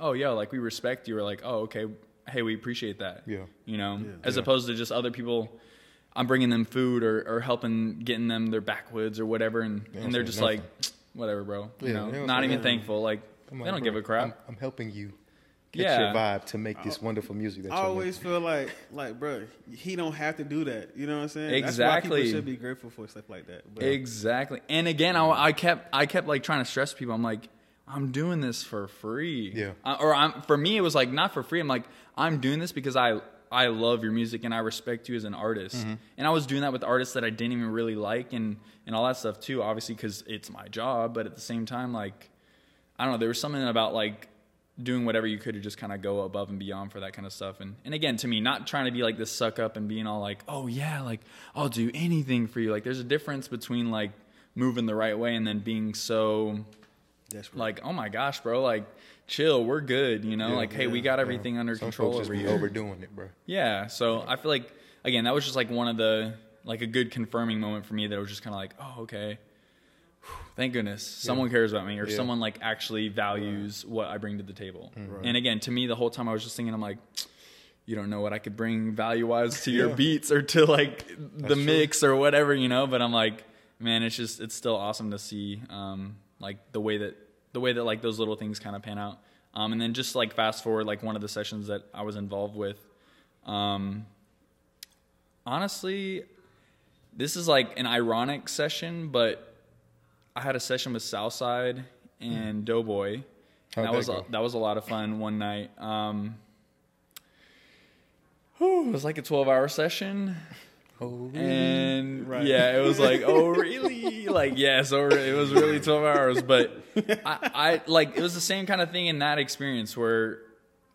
oh 0.00 0.12
yo 0.12 0.34
like 0.34 0.50
we 0.52 0.58
respect 0.58 1.06
you 1.08 1.18
or 1.18 1.22
like 1.22 1.42
oh 1.44 1.58
okay 1.60 1.84
hey 2.28 2.40
we 2.42 2.54
appreciate 2.54 3.00
that 3.00 3.22
Yeah. 3.26 3.44
you 3.66 3.76
know 3.76 4.00
as 4.24 4.36
Yeah. 4.36 4.42
opposed 4.42 4.66
to 4.68 4.74
just 4.74 4.90
other 4.90 5.10
people 5.10 5.50
i'm 6.16 6.26
bringing 6.26 6.50
them 6.50 6.64
food 6.64 7.02
or, 7.04 7.22
or 7.28 7.40
helping 7.40 7.98
getting 8.00 8.26
them 8.28 8.46
their 8.48 8.60
backwoods 8.60 9.20
or 9.20 9.26
whatever 9.26 9.60
and, 9.60 9.84
don't 9.92 10.04
and 10.04 10.12
they're 10.14 10.22
just 10.24 10.40
nothing. 10.40 10.60
like 10.60 10.86
whatever 11.14 11.44
bro 11.44 11.70
you 11.80 11.92
know 11.92 12.10
don't 12.10 12.44
even 12.44 12.62
thankful 12.62 13.00
like 13.02 13.20
I'm 13.50 13.58
they 13.58 13.64
don't 13.66 13.74
bro, 13.74 13.84
give 13.84 13.96
a 13.96 14.02
crap 14.02 14.24
I'm, 14.24 14.34
I'm 14.48 14.56
helping 14.56 14.90
you 14.90 15.12
catch 15.72 15.82
Yeah. 15.84 16.00
your 16.00 16.14
vibe 16.14 16.44
to 16.46 16.58
make 16.58 16.82
this 16.82 17.00
wonderful 17.00 17.34
music 17.34 17.62
that 17.64 17.72
I 17.72 17.76
you're 17.76 17.84
always 17.86 18.16
making. 18.18 18.30
feel 18.32 18.40
like, 18.40 18.70
like, 18.92 19.18
bro, 19.20 19.44
he 19.72 19.94
don't 19.96 20.14
have 20.14 20.36
to 20.38 20.44
do 20.44 20.64
that. 20.64 20.96
You 20.96 21.06
know 21.06 21.16
what 21.16 21.22
I'm 21.24 21.28
saying? 21.28 21.50
That's 21.50 21.62
why 21.62 21.68
Exactly. 21.68 22.22
people 22.22 22.36
should 22.38 22.44
be 22.46 22.56
grateful 22.56 22.90
for 22.90 23.06
stuff 23.08 23.28
like 23.28 23.46
that. 23.48 23.62
But 23.74 23.84
Exactly. 23.84 24.60
And 24.68 24.88
again, 24.88 25.16
I, 25.16 25.28
I 25.28 25.52
kept 25.52 25.88
I 25.92 26.06
kept 26.06 26.26
like 26.28 26.42
trying 26.44 26.60
to 26.60 26.64
stress 26.64 26.94
people. 26.94 27.14
I'm 27.14 27.22
like, 27.22 27.48
I'm 27.86 28.10
doing 28.10 28.40
this 28.40 28.62
for 28.62 28.88
free. 28.88 29.52
Yeah. 29.54 29.72
Uh, 29.84 29.96
or 30.00 30.14
I'm 30.14 30.42
for 30.42 30.56
me, 30.56 30.76
it 30.76 30.80
was 30.80 30.94
like 30.94 31.10
not 31.10 31.34
for 31.34 31.42
free. 31.42 31.60
I'm 31.60 31.68
like, 31.68 31.84
I'm 32.16 32.38
doing 32.40 32.58
this 32.58 32.72
because 32.72 32.96
I 32.96 33.20
I 33.50 33.66
love 33.68 34.02
your 34.02 34.12
music 34.12 34.44
and 34.44 34.54
I 34.54 34.58
respect 34.58 35.08
you 35.08 35.16
as 35.16 35.24
an 35.24 35.34
artist. 35.34 35.76
Mm-hmm. 35.76 35.94
And 36.18 36.26
I 36.26 36.30
was 36.30 36.46
doing 36.46 36.62
that 36.62 36.72
with 36.72 36.84
artists 36.84 37.14
that 37.14 37.24
I 37.24 37.30
didn't 37.30 37.52
even 37.52 37.70
really 37.70 37.94
like 37.94 38.32
and 38.32 38.56
and 38.86 38.94
all 38.94 39.06
that 39.06 39.16
stuff 39.16 39.40
too. 39.40 39.62
Obviously, 39.62 39.94
because 39.94 40.24
it's 40.26 40.50
my 40.50 40.68
job. 40.68 41.14
But 41.14 41.26
at 41.26 41.34
the 41.34 41.40
same 41.40 41.66
time, 41.66 41.92
like, 41.92 42.30
I 42.98 43.04
don't 43.04 43.14
know. 43.14 43.18
There 43.18 43.28
was 43.28 43.40
something 43.40 43.66
about 43.66 43.94
like 43.94 44.28
doing 44.82 45.06
whatever 45.06 45.26
you 45.26 45.38
could 45.38 45.54
to 45.54 45.60
just 45.60 45.78
kind 45.78 45.92
of 45.92 46.02
go 46.02 46.20
above 46.20 46.50
and 46.50 46.58
beyond 46.58 46.92
for 46.92 47.00
that 47.00 47.12
kind 47.12 47.26
of 47.26 47.32
stuff. 47.32 47.60
And 47.60 47.76
and 47.84 47.94
again, 47.94 48.16
to 48.18 48.28
me, 48.28 48.40
not 48.40 48.66
trying 48.66 48.86
to 48.86 48.90
be 48.90 49.02
like 49.02 49.18
this 49.18 49.30
suck 49.30 49.58
up 49.58 49.76
and 49.76 49.88
being 49.88 50.06
all 50.06 50.20
like, 50.20 50.42
oh 50.48 50.66
yeah, 50.66 51.02
like 51.02 51.20
I'll 51.54 51.68
do 51.68 51.90
anything 51.94 52.46
for 52.46 52.60
you. 52.60 52.70
Like 52.70 52.84
there's 52.84 53.00
a 53.00 53.04
difference 53.04 53.48
between 53.48 53.90
like 53.90 54.12
moving 54.54 54.86
the 54.86 54.94
right 54.94 55.18
way 55.18 55.34
and 55.34 55.46
then 55.46 55.60
being 55.60 55.94
so 55.94 56.60
right. 57.34 57.48
like, 57.54 57.80
oh 57.84 57.92
my 57.92 58.08
gosh, 58.08 58.40
bro, 58.40 58.62
like 58.62 58.84
chill, 59.26 59.64
we're 59.64 59.80
good, 59.80 60.24
you 60.24 60.36
know, 60.36 60.50
Yeah, 60.50 60.56
like 60.56 60.72
hey, 60.72 60.86
we 60.86 61.00
got 61.00 61.18
everything 61.20 61.58
under 61.58 61.74
Some 61.74 61.88
control 61.90 62.12
folks 62.12 62.18
just 62.22 62.30
over 62.30 62.38
be 62.38 62.44
here. 62.46 62.50
overdoing 62.54 63.02
it, 63.02 63.14
bro. 63.14 63.28
Yeah, 63.46 63.86
so 63.88 64.24
I 64.26 64.36
feel 64.36 64.50
like 64.50 64.70
again 65.04 65.24
that 65.24 65.34
was 65.34 65.44
just 65.44 65.56
like 65.56 65.70
one 65.70 65.88
of 65.88 65.96
the 65.96 66.34
like 66.64 66.82
a 66.82 66.86
good 66.86 67.10
confirming 67.10 67.60
moment 67.60 67.86
for 67.86 67.94
me 67.94 68.06
that 68.08 68.18
was 68.18 68.28
just 68.28 68.42
kind 68.42 68.54
of 68.54 68.58
like, 68.58 68.74
oh 68.80 69.02
okay, 69.02 69.38
Whew, 70.22 70.30
thank 70.56 70.72
goodness 70.72 71.06
someone 71.06 71.50
cares 71.50 71.72
about 71.72 71.86
me 71.86 71.98
or 71.98 72.08
Yeah. 72.08 72.16
someone 72.16 72.40
like 72.40 72.58
actually 72.62 73.08
values 73.08 73.84
what 73.86 74.08
I 74.08 74.18
bring 74.18 74.38
to 74.38 74.42
the 74.44 74.52
table. 74.52 74.92
Mm. 74.96 75.20
And 75.24 75.36
again, 75.36 75.60
to 75.60 75.70
me, 75.70 75.86
the 75.86 75.94
whole 75.96 76.10
time 76.10 76.28
I 76.28 76.32
was 76.32 76.42
just 76.44 76.56
thinking, 76.56 76.74
I'm 76.74 76.80
like. 76.80 76.98
You 77.88 77.94
don't 77.94 78.10
know 78.10 78.20
what 78.20 78.32
I 78.32 78.38
could 78.40 78.56
bring 78.56 78.96
value 78.96 79.28
wise 79.28 79.62
to 79.62 79.70
your 79.70 79.90
Yeah. 79.90 79.94
beats 79.94 80.32
or 80.32 80.42
to 80.42 80.64
like 80.66 81.06
the 81.06 81.54
true. 81.54 81.64
mix 81.64 82.02
or 82.02 82.16
whatever, 82.16 82.52
you 82.52 82.66
know. 82.68 82.88
But 82.88 83.00
I'm 83.00 83.12
like, 83.12 83.44
man, 83.78 84.02
it's 84.02 84.16
just 84.16 84.40
it's 84.40 84.56
still 84.56 84.74
awesome 84.74 85.12
to 85.12 85.20
see 85.20 85.62
um, 85.70 86.16
like 86.40 86.56
the 86.72 86.80
way 86.80 86.98
that 86.98 87.16
the 87.56 87.60
way 87.60 87.72
that 87.72 87.84
like 87.84 88.02
those 88.02 88.18
little 88.18 88.36
things 88.36 88.58
kind 88.58 88.76
of 88.76 88.82
pan 88.82 88.98
out. 88.98 89.18
Um, 89.54 89.72
and 89.72 89.80
then 89.80 89.94
just 89.94 90.14
like 90.14 90.34
fast 90.34 90.62
forward 90.62 90.84
like 90.84 91.02
one 91.02 91.16
of 91.16 91.22
the 91.22 91.28
sessions 91.28 91.68
that 91.68 91.84
I 91.94 92.02
was 92.02 92.14
involved 92.14 92.54
with, 92.54 92.78
um, 93.46 94.04
honestly, 95.46 96.24
this 97.16 97.34
is 97.34 97.48
like 97.48 97.78
an 97.78 97.86
ironic 97.86 98.50
session, 98.50 99.08
but 99.08 99.54
I 100.36 100.42
had 100.42 100.54
a 100.54 100.60
session 100.60 100.92
with 100.92 101.02
Southside 101.02 101.82
and 102.20 102.66
Doughboy. 102.66 103.22
And 103.74 103.86
that 103.86 103.94
was 103.94 104.08
go? 104.08 104.26
that 104.28 104.42
was 104.42 104.52
a 104.52 104.58
lot 104.58 104.76
of 104.76 104.84
fun 104.84 105.18
one 105.18 105.38
night. 105.38 105.70
Um, 105.80 106.34
whew, 108.58 108.88
it 108.88 108.92
was 108.92 109.02
like 109.02 109.16
a 109.16 109.22
twelve 109.22 109.48
hour 109.48 109.66
session. 109.68 110.36
Oh, 111.00 111.30
And 111.34 112.26
Right. 112.28 112.44
yeah, 112.46 112.76
it 112.76 112.80
was 112.80 112.98
like, 112.98 113.22
oh 113.26 113.48
really? 113.64 114.26
Like 114.28 114.54
yes, 114.56 114.88
so 114.90 115.06
it 115.08 115.34
was 115.36 115.52
really 115.52 115.80
twelve 115.80 116.04
hours. 116.04 116.42
But 116.42 116.82
I, 117.24 117.50
I 117.54 117.80
like 117.86 118.16
it 118.16 118.22
was 118.22 118.34
the 118.34 118.40
same 118.40 118.66
kind 118.66 118.80
of 118.80 118.90
thing 118.90 119.06
in 119.06 119.18
that 119.20 119.38
experience 119.38 119.96
where, 119.96 120.40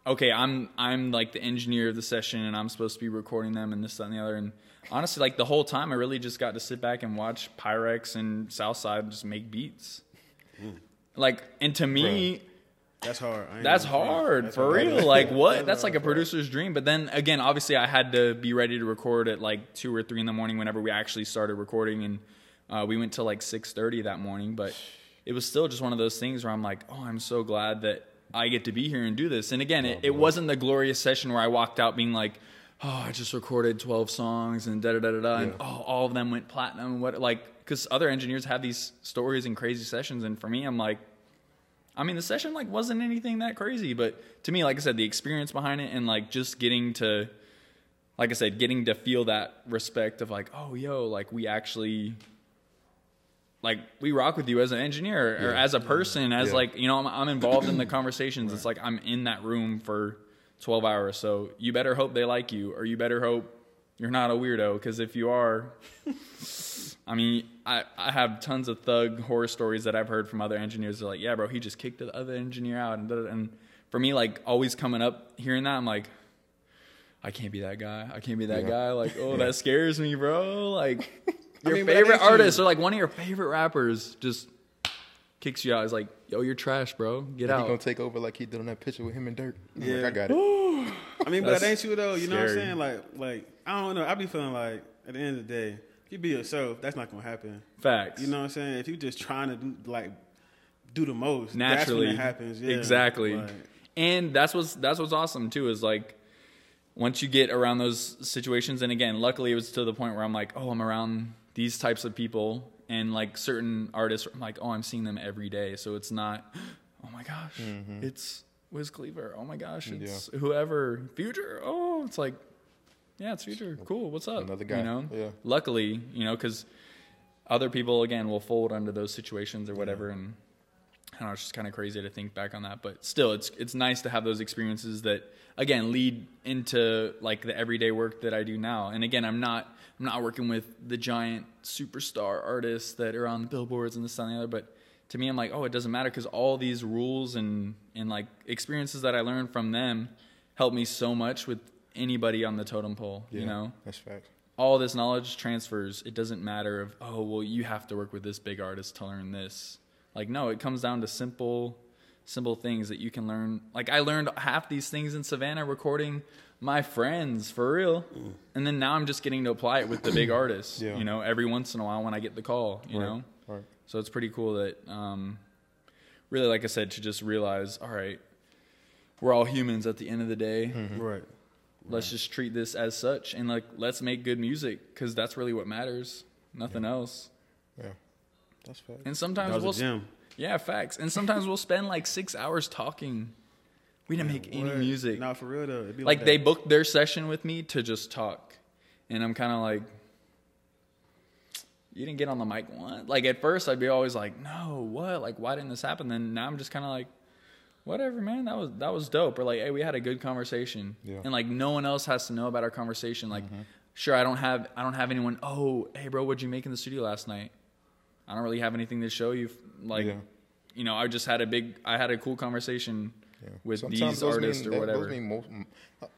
okay, 0.05 0.31
I'm 0.31 0.69
I'm 0.77 1.11
like 1.11 1.31
the 1.33 1.41
engineer 1.41 1.89
of 1.89 1.95
the 1.95 2.01
session 2.01 2.41
and 2.41 2.55
I'm 2.57 2.67
supposed 2.69 2.95
to 2.95 2.99
be 2.99 3.09
recording 3.09 3.53
them 3.53 3.73
and 3.73 3.83
this 3.83 3.97
that, 3.97 4.05
and 4.05 4.13
the 4.13 4.19
other. 4.19 4.35
And 4.35 4.51
honestly, 4.91 5.21
like 5.21 5.37
the 5.37 5.45
whole 5.45 5.63
time, 5.63 5.91
I 5.91 5.95
really 5.95 6.19
just 6.19 6.39
got 6.39 6.53
to 6.55 6.59
sit 6.59 6.81
back 6.81 7.03
and 7.03 7.15
watch 7.15 7.49
Pyrex 7.57 8.15
and 8.15 8.51
Southside 8.51 9.09
just 9.11 9.23
make 9.25 9.51
beats. 9.51 10.01
Hmm. 10.59 10.69
Like, 11.15 11.43
and 11.59 11.75
to 11.75 11.85
me, 11.87 12.41
that's 13.01 13.17
hard. 13.17 13.47
That's 13.63 13.83
hard 13.83 14.45
That's 14.45 14.55
for 14.55 14.65
hard. 14.65 14.75
real. 14.75 15.03
Like 15.05 15.31
what? 15.31 15.53
That's 15.53 15.65
That's 15.65 15.83
like 15.83 15.95
a 15.95 15.99
hard, 15.99 16.03
producer's 16.03 16.49
dream. 16.49 16.73
But 16.73 16.85
then 16.85 17.09
again, 17.09 17.41
obviously, 17.41 17.75
I 17.75 17.87
had 17.87 18.11
to 18.11 18.35
be 18.35 18.53
ready 18.53 18.77
to 18.77 18.85
record 18.85 19.27
at 19.27 19.41
like 19.41 19.73
two 19.73 19.93
or 19.93 20.03
three 20.03 20.19
in 20.19 20.27
the 20.27 20.33
morning 20.33 20.59
whenever 20.59 20.79
we 20.79 20.91
actually 20.91 21.25
started 21.25 21.55
recording, 21.55 22.03
and 22.03 22.19
uh, 22.69 22.85
we 22.87 22.97
went 22.97 23.13
till 23.13 23.25
like 23.25 23.41
six 23.41 23.73
thirty 23.73 24.03
that 24.03 24.19
morning. 24.19 24.53
But 24.53 24.79
it 25.25 25.33
was 25.33 25.47
still 25.47 25.67
just 25.67 25.81
one 25.81 25.93
of 25.93 25.97
those 25.97 26.19
things 26.19 26.43
where 26.43 26.53
I'm 26.53 26.61
like, 26.61 26.81
oh, 26.89 27.03
I'm 27.03 27.19
so 27.19 27.43
glad 27.43 27.81
that 27.81 28.07
I 28.35 28.49
get 28.49 28.65
to 28.65 28.71
be 28.71 28.87
here 28.87 29.03
and 29.03 29.15
do 29.15 29.29
this. 29.29 29.51
And 29.51 29.63
again, 29.63 29.83
it, 29.85 30.01
it 30.03 30.15
wasn't 30.15 30.47
the 30.47 30.55
glorious 30.55 30.99
session 30.99 31.33
where 31.33 31.41
I 31.41 31.47
walked 31.47 31.79
out 31.79 31.95
being 31.95 32.13
like. 32.13 32.39
Oh, 32.83 33.03
I 33.07 33.11
just 33.11 33.33
recorded 33.33 33.79
twelve 33.79 34.09
songs 34.09 34.65
and 34.65 34.81
da 34.81 34.93
da 34.93 34.99
da 34.99 35.11
da 35.11 35.19
da, 35.21 35.35
and 35.37 35.53
oh, 35.59 35.83
all 35.85 36.07
of 36.07 36.15
them 36.15 36.31
went 36.31 36.47
platinum. 36.47 36.99
What 36.99 37.21
like? 37.21 37.59
Because 37.59 37.87
other 37.91 38.09
engineers 38.09 38.45
have 38.45 38.63
these 38.63 38.91
stories 39.03 39.45
and 39.45 39.55
crazy 39.55 39.83
sessions, 39.83 40.23
and 40.23 40.41
for 40.41 40.49
me, 40.49 40.63
I'm 40.63 40.79
like, 40.79 40.97
I 41.95 42.03
mean, 42.03 42.15
the 42.15 42.21
session 42.21 42.53
like 42.53 42.69
wasn't 42.69 43.01
anything 43.01 43.39
that 43.39 43.55
crazy, 43.55 43.93
but 43.93 44.43
to 44.45 44.51
me, 44.51 44.63
like 44.63 44.77
I 44.77 44.79
said, 44.79 44.97
the 44.97 45.03
experience 45.03 45.51
behind 45.51 45.81
it 45.81 45.91
and 45.93 46.07
like 46.07 46.31
just 46.31 46.57
getting 46.59 46.93
to, 46.93 47.27
like 48.17 48.29
I 48.29 48.33
said, 48.33 48.59
getting 48.59 48.85
to 48.85 48.95
feel 48.95 49.25
that 49.25 49.61
respect 49.67 50.21
of 50.21 50.29
like, 50.29 50.49
oh, 50.53 50.73
yo, 50.73 51.07
like 51.07 51.31
we 51.31 51.47
actually, 51.47 52.13
like 53.61 53.79
we 53.99 54.11
rock 54.11 54.37
with 54.37 54.47
you 54.49 54.61
as 54.61 54.71
an 54.71 54.79
engineer 54.79 55.49
or 55.49 55.53
as 55.53 55.73
a 55.73 55.79
person, 55.79 56.31
as 56.33 56.49
Yeah. 56.49 56.55
like 56.55 56.77
you 56.77 56.87
know, 56.87 56.97
I'm, 56.99 57.07
I'm 57.07 57.29
involved 57.29 57.67
in 57.67 57.77
the 57.77 57.85
conversations. 57.97 58.53
It's 58.53 58.65
like 58.65 58.77
I'm 58.81 58.97
in 58.99 59.25
that 59.25 59.43
room 59.43 59.79
for 59.79 60.17
12 60.61 60.85
hours, 60.85 61.17
so 61.17 61.49
you 61.59 61.73
better 61.73 61.93
hope 61.95 62.13
they 62.13 62.25
like 62.25 62.51
you, 62.51 62.73
or 62.73 62.85
you 62.85 62.95
better 62.97 63.19
hope 63.19 63.57
you're 64.01 64.09
not 64.11 64.31
a 64.31 64.33
weirdo, 64.33 64.73
because 64.73 64.99
if 64.99 65.15
you 65.15 65.29
are, 65.29 65.71
I 67.07 67.13
mean, 67.15 67.45
I, 67.65 67.83
I 67.97 68.11
have 68.11 68.39
tons 68.39 68.67
of 68.67 68.79
thug 68.79 69.21
horror 69.21 69.47
stories 69.47 69.83
that 69.83 69.95
I've 69.95 70.07
heard 70.07 70.27
from 70.27 70.41
other 70.41 70.55
engineers. 70.57 70.99
They're 70.99 71.07
like, 71.07 71.19
yeah, 71.19 71.35
bro, 71.35 71.47
he 71.47 71.59
just 71.59 71.77
kicked 71.77 71.99
the 71.99 72.13
other 72.15 72.33
engineer 72.33 72.79
out. 72.79 72.97
And, 72.97 73.11
and 73.11 73.49
for 73.91 73.99
me, 73.99 74.13
like, 74.15 74.41
always 74.45 74.73
coming 74.73 75.01
up 75.03 75.31
hearing 75.37 75.63
that, 75.65 75.71
I'm 75.77 75.85
like, 75.85 76.09
I 77.23 77.29
can't 77.29 77.51
be 77.51 77.59
that 77.61 77.77
guy. 77.77 78.09
I 78.11 78.19
can't 78.19 78.39
be 78.39 78.47
that 78.47 78.63
Yeah. 78.63 78.69
guy. 78.69 78.91
Like, 78.93 79.13
oh, 79.19 79.37
that 79.43 79.53
scares 79.53 79.99
me, 79.99 80.15
bro. 80.15 80.71
Like, 80.71 81.07
your 81.63 81.75
mean, 81.75 81.85
favorite 81.85 82.15
ain't 82.15 82.23
you. 82.23 82.27
artist 82.27 82.59
or 82.59 82.63
like 82.63 82.79
one 82.79 82.93
of 82.93 82.97
your 82.97 83.07
favorite 83.07 83.49
rappers 83.49 84.15
just 84.19 84.49
kicks 85.39 85.63
you 85.63 85.75
out. 85.75 85.83
He's 85.83 85.93
like, 85.93 86.07
yo, 86.27 86.41
you're 86.41 86.55
trash, 86.55 86.95
bro. 86.95 87.21
Get 87.21 87.41
He 87.49 87.55
gonna 87.55 87.77
take 87.77 87.99
over 87.99 88.19
like 88.19 88.37
he 88.37 88.47
did 88.47 88.59
on 88.59 88.65
that 88.65 88.79
picture 88.79 89.03
with 89.03 89.13
him 89.13 89.27
and 89.27 89.37
Durk. 89.37 89.53
I'm 89.75 89.83
Yeah. 89.83 89.95
like, 89.97 90.05
I 90.05 90.09
got 90.09 90.31
it. 90.31 90.37
I 91.25 91.29
mean, 91.29 91.43
but 91.43 91.51
That's 91.51 91.61
that 91.61 91.69
ain't 91.69 91.83
you 91.83 91.95
though. 91.95 92.15
You 92.15 92.27
know 92.27 92.37
what 92.37 92.49
I'm 92.49 92.55
saying? 92.55 92.77
Like, 92.77 93.03
like 93.15 93.49
I 93.65 93.81
don't 93.81 93.95
know. 93.95 94.05
I 94.05 94.15
be 94.15 94.25
feeling 94.25 94.53
like 94.53 94.83
at 95.07 95.13
the 95.13 95.19
end 95.19 95.39
of 95.39 95.47
the 95.47 95.53
day, 95.53 95.69
if 96.05 96.11
you 96.11 96.17
be 96.17 96.29
yourself, 96.29 96.81
that's 96.81 96.95
not 96.95 97.09
gonna 97.11 97.23
happen. 97.23 97.61
Facts. 97.79 98.21
You 98.21 98.27
know 98.27 98.37
what 98.39 98.43
I'm 98.45 98.49
saying? 98.49 98.77
If 98.79 98.87
you 98.87 98.97
just 98.97 99.19
trying 99.19 99.49
to 99.49 99.55
do 99.55 99.75
like 99.85 100.11
do 100.93 101.05
the 101.05 101.13
most, 101.13 101.55
naturally 101.55 102.07
that's 102.07 102.17
when 102.17 102.19
it 102.19 102.21
happens. 102.21 102.61
Yeah. 102.61 102.75
exactly 102.77 103.35
Like, 103.35 103.49
and 103.97 104.33
that's 104.33 104.53
what's 104.53 104.75
that's 104.75 104.99
what's 104.99 105.13
awesome 105.13 105.49
too 105.49 105.69
is 105.69 105.81
like 105.83 106.17
once 106.95 107.21
you 107.21 107.27
get 107.27 107.49
around 107.49 107.77
those 107.77 108.17
situations, 108.27 108.81
and 108.81 108.91
again, 108.91 109.19
luckily 109.21 109.51
it 109.51 109.55
was 109.55 109.71
to 109.73 109.85
the 109.85 109.93
point 109.93 110.15
where 110.15 110.23
I'm 110.23 110.33
like, 110.33 110.53
oh, 110.55 110.69
I'm 110.71 110.81
around 110.81 111.33
these 111.53 111.77
types 111.77 112.03
of 112.03 112.15
people, 112.15 112.69
and 112.89 113.13
like 113.13 113.37
certain 113.37 113.89
artists, 113.93 114.27
I'm 114.33 114.39
like, 114.41 114.57
oh, 114.61 114.71
I'm 114.71 114.83
seeing 114.83 115.03
them 115.05 115.17
every 115.21 115.49
day, 115.49 115.75
so 115.77 115.95
it's 115.95 116.11
not, 116.11 116.53
oh 117.05 117.09
my 117.13 117.23
gosh, 117.23 117.57
Mm-hmm. 117.61 118.03
it's 118.05 118.43
Wiz 118.71 118.89
Khalifa, 118.89 119.31
oh 119.37 119.43
my 119.43 119.57
gosh, 119.57 119.91
it's 119.91 120.29
whoever, 120.33 121.01
Future, 121.15 121.61
oh, 121.63 122.05
it's 122.05 122.17
like, 122.17 122.33
yeah, 123.17 123.33
it's 123.33 123.43
Future, 123.43 123.77
cool, 123.85 124.11
what's 124.11 124.27
up, 124.27 124.43
Another 124.43 124.63
guy, 124.63 124.77
you 124.77 124.83
know, 124.83 125.05
yeah. 125.13 125.29
luckily, 125.43 125.99
you 126.13 126.23
know, 126.23 126.35
because 126.35 126.65
other 127.47 127.69
people 127.69 128.03
again 128.03 128.29
will 128.29 128.39
fold 128.39 128.71
under 128.71 128.91
those 128.91 129.13
situations 129.13 129.69
or 129.69 129.75
whatever, 129.75 130.09
and 130.09 130.35
I 131.13 131.19
don't 131.19 131.27
know, 131.27 131.33
it's 131.33 131.41
just 131.41 131.53
kind 131.53 131.67
of 131.67 131.73
crazy 131.73 132.01
to 132.01 132.09
think 132.09 132.33
back 132.33 132.53
on 132.53 132.63
that. 132.63 132.81
But 132.81 133.03
still, 133.03 133.33
it's 133.33 133.51
it's 133.57 133.75
nice 133.75 134.01
to 134.03 134.09
have 134.09 134.23
those 134.23 134.39
experiences 134.39 135.01
that 135.01 135.29
again 135.57 135.91
lead 135.91 136.25
into 136.45 137.13
like 137.19 137.41
the 137.41 137.55
everyday 137.55 137.91
work 137.91 138.21
that 138.21 138.33
I 138.33 138.43
do 138.43 138.57
now. 138.57 138.87
And 138.87 139.03
again, 139.03 139.25
I'm 139.25 139.41
not 139.41 139.65
I'm 139.99 140.05
not 140.05 140.23
working 140.23 140.47
with 140.47 140.65
the 140.87 140.97
giant 140.97 141.45
superstar 141.63 142.41
artists 142.43 142.93
that 142.93 143.15
are 143.15 143.27
on 143.27 143.41
the 143.41 143.47
billboards 143.47 143.97
and 143.97 144.05
this 144.05 144.17
and 144.17 144.31
the 144.31 144.37
other, 144.37 144.47
but 144.47 144.73
to 145.11 145.17
me, 145.17 145.27
I'm 145.27 145.35
like, 145.35 145.51
oh, 145.53 145.63
it 145.65 145.71
doesn't 145.71 145.91
matter 145.91 146.09
because 146.09 146.25
all 146.25 146.57
these 146.57 146.83
rules 146.83 147.35
and 147.35 147.75
and 147.95 148.09
like 148.09 148.25
experiences 148.45 149.01
that 149.03 149.13
I 149.15 149.21
learned 149.21 149.51
from 149.53 149.71
them 149.71 150.09
help 150.55 150.73
me 150.73 150.85
so 150.85 151.13
much 151.15 151.47
with 151.47 151.59
anybody 151.95 152.43
on 152.45 152.55
the 152.57 152.63
totem 152.65 152.95
pole. 152.95 153.25
Yeah, 153.31 153.39
You 153.41 153.45
know, 153.45 153.71
that's 153.85 153.97
fact. 153.97 154.27
all 154.57 154.77
this 154.79 154.95
knowledge 154.95 155.37
transfers. 155.37 156.01
It 156.05 156.13
doesn't 156.13 156.41
matter 156.43 156.81
of 156.81 156.95
oh 157.01 157.21
well 157.21 157.43
you 157.43 157.63
have 157.63 157.87
to 157.87 157.95
work 157.95 158.13
with 158.13 158.23
this 158.23 158.39
big 158.39 158.59
artist 158.61 158.95
to 158.97 159.05
learn 159.05 159.31
this. 159.31 159.77
Like 160.15 160.29
no, 160.29 160.49
it 160.49 160.59
comes 160.59 160.81
down 160.81 161.01
to 161.01 161.07
simple 161.07 161.77
simple 162.23 162.55
things 162.55 162.87
that 162.89 162.99
you 162.99 163.11
can 163.11 163.27
learn. 163.27 163.61
Like 163.73 163.89
I 163.89 163.99
learned 163.99 164.29
half 164.37 164.69
these 164.69 164.89
things 164.89 165.15
in 165.15 165.23
Savannah 165.23 165.65
recording 165.65 166.21
my 166.63 166.81
friends 166.83 167.49
for 167.51 167.71
real. 167.73 168.03
Mm. 168.15 168.33
And 168.55 168.67
then 168.67 168.77
now 168.79 168.93
I'm 168.93 169.07
just 169.07 169.23
getting 169.23 169.43
to 169.45 169.49
apply 169.49 169.79
it 169.79 169.89
with 169.89 170.03
the 170.03 170.11
big 170.11 170.29
artists, 170.29 170.79
Yeah. 170.81 170.95
you 170.95 171.03
know, 171.03 171.21
every 171.21 171.45
once 171.47 171.73
in 171.73 171.81
a 171.81 171.83
while 171.83 172.03
when 172.03 172.13
I 172.13 172.19
get 172.19 172.35
the 172.35 172.43
call, 172.43 172.83
you 172.87 172.99
Right, 172.99 173.05
know. 173.07 173.23
Right. 173.83 173.91
So 173.91 173.99
it's 173.99 174.09
pretty 174.09 174.29
cool 174.29 174.53
that 174.55 174.77
um 174.87 175.37
really 176.29 176.47
like 176.47 176.63
I 176.63 176.67
said 176.67 176.91
to 176.91 177.01
just 177.01 177.21
realize 177.21 177.77
all 177.77 177.89
right, 177.89 178.19
we're 179.19 179.33
all 179.33 179.45
humans 179.45 179.85
at 179.87 179.97
the 179.97 180.09
end 180.09 180.21
of 180.21 180.27
the 180.27 180.35
day 180.35 180.71
Right. 180.97 181.23
let's 181.89 182.09
just 182.09 182.31
treat 182.31 182.53
this 182.53 182.75
as 182.75 182.95
such 182.97 183.33
and 183.33 183.47
like 183.49 183.63
let's 183.77 184.01
make 184.01 184.23
good 184.23 184.39
music 184.39 184.93
because 184.93 185.13
that's 185.15 185.35
really 185.37 185.53
what 185.53 185.67
matters 185.67 186.23
nothing 186.53 186.85
else 186.85 187.29
Yeah, 187.77 187.89
that's 188.65 188.79
fact. 188.79 188.99
and 189.05 189.15
sometimes 189.17 189.53
That 189.53 189.59
we'll 189.59 189.67
was 189.67 189.77
a 189.77 189.81
gem. 189.81 190.07
yeah 190.37 190.57
facts 190.57 190.97
and 190.97 191.11
sometimes 191.11 191.45
we'll 191.47 191.57
spend 191.57 191.87
like 191.87 192.05
six 192.07 192.35
hours 192.35 192.67
talking 192.67 193.33
we 194.07 194.15
didn't 194.17 194.31
make 194.31 194.47
any 194.51 194.63
What? 194.69 194.77
music 194.77 195.19
Not 195.19 195.37
for 195.37 195.45
real 195.45 195.65
though. 195.67 195.81
It'd 195.83 195.97
be 195.97 196.03
like 196.03 196.19
like, 196.19 196.25
they 196.25 196.37
booked 196.37 196.67
their 196.69 196.83
session 196.83 197.27
with 197.27 197.43
me 197.45 197.63
to 197.63 197.81
just 197.83 198.11
talk 198.11 198.55
and 199.09 199.23
i'm 199.23 199.33
kind 199.33 199.51
of 199.51 199.59
like 199.61 199.81
you 201.93 202.05
didn't 202.05 202.17
get 202.17 202.27
on 202.29 202.37
the 202.37 202.45
mic 202.45 202.65
once? 202.69 203.07
Like 203.09 203.25
at 203.25 203.41
first 203.41 203.67
i'd 203.69 203.79
be 203.79 203.87
always 203.87 204.15
like 204.15 204.39
no 204.41 204.87
what? 204.89 205.21
Like 205.21 205.37
why 205.37 205.55
didn't 205.55 205.69
this 205.69 205.81
happen? 205.81 206.07
Then 206.07 206.33
now 206.33 206.47
i'm 206.47 206.57
just 206.57 206.71
kind 206.71 206.85
of 206.85 206.91
like 206.91 207.07
whatever 207.83 208.21
man 208.21 208.45
that 208.45 208.57
was 208.57 208.69
that 208.77 208.93
was 208.93 209.09
dope. 209.09 209.39
Or 209.39 209.43
like 209.43 209.59
hey 209.59 209.71
we 209.71 209.81
had 209.81 209.95
a 209.95 209.99
good 209.99 210.21
conversation. 210.21 210.95
Yeah. 211.03 211.19
and 211.23 211.31
like 211.31 211.47
no 211.47 211.71
one 211.71 211.85
else 211.85 212.05
has 212.05 212.27
to 212.27 212.33
know 212.33 212.47
about 212.47 212.63
our 212.63 212.71
conversation. 212.71 213.29
Like 213.29 213.45
mm-hmm. 213.45 213.61
sure 213.93 214.15
i 214.15 214.23
don't 214.23 214.37
have 214.37 214.69
i 214.77 214.83
don't 214.83 214.93
have 214.93 215.11
anyone 215.11 215.37
oh 215.43 215.89
hey 215.95 216.07
bro 216.07 216.23
what'd 216.23 216.41
you 216.41 216.49
make 216.49 216.65
in 216.65 216.71
the 216.71 216.77
studio 216.77 217.01
last 217.03 217.27
night? 217.27 217.51
I 218.27 218.35
don't 218.35 218.43
really 218.43 218.59
have 218.59 218.73
anything 218.73 219.01
to 219.01 219.09
show 219.09 219.31
you 219.31 219.49
like 219.83 220.05
Yeah. 220.05 220.13
you 220.75 220.83
know 220.85 220.95
i 220.95 221.07
just 221.07 221.25
had 221.25 221.41
a 221.41 221.45
big 221.47 221.75
i 221.83 221.97
had 221.97 222.11
a 222.11 222.17
cool 222.17 222.37
conversation 222.37 223.11
Yeah. 223.43 223.49
with 223.65 223.79
Sometimes 223.81 224.19
these 224.19 224.23
artists 224.23 224.63
mean- 224.65 224.75
or 224.75 224.79
whatever 224.79 225.01
Those 225.01 225.11
mean 225.11 225.23
more, 225.23 225.43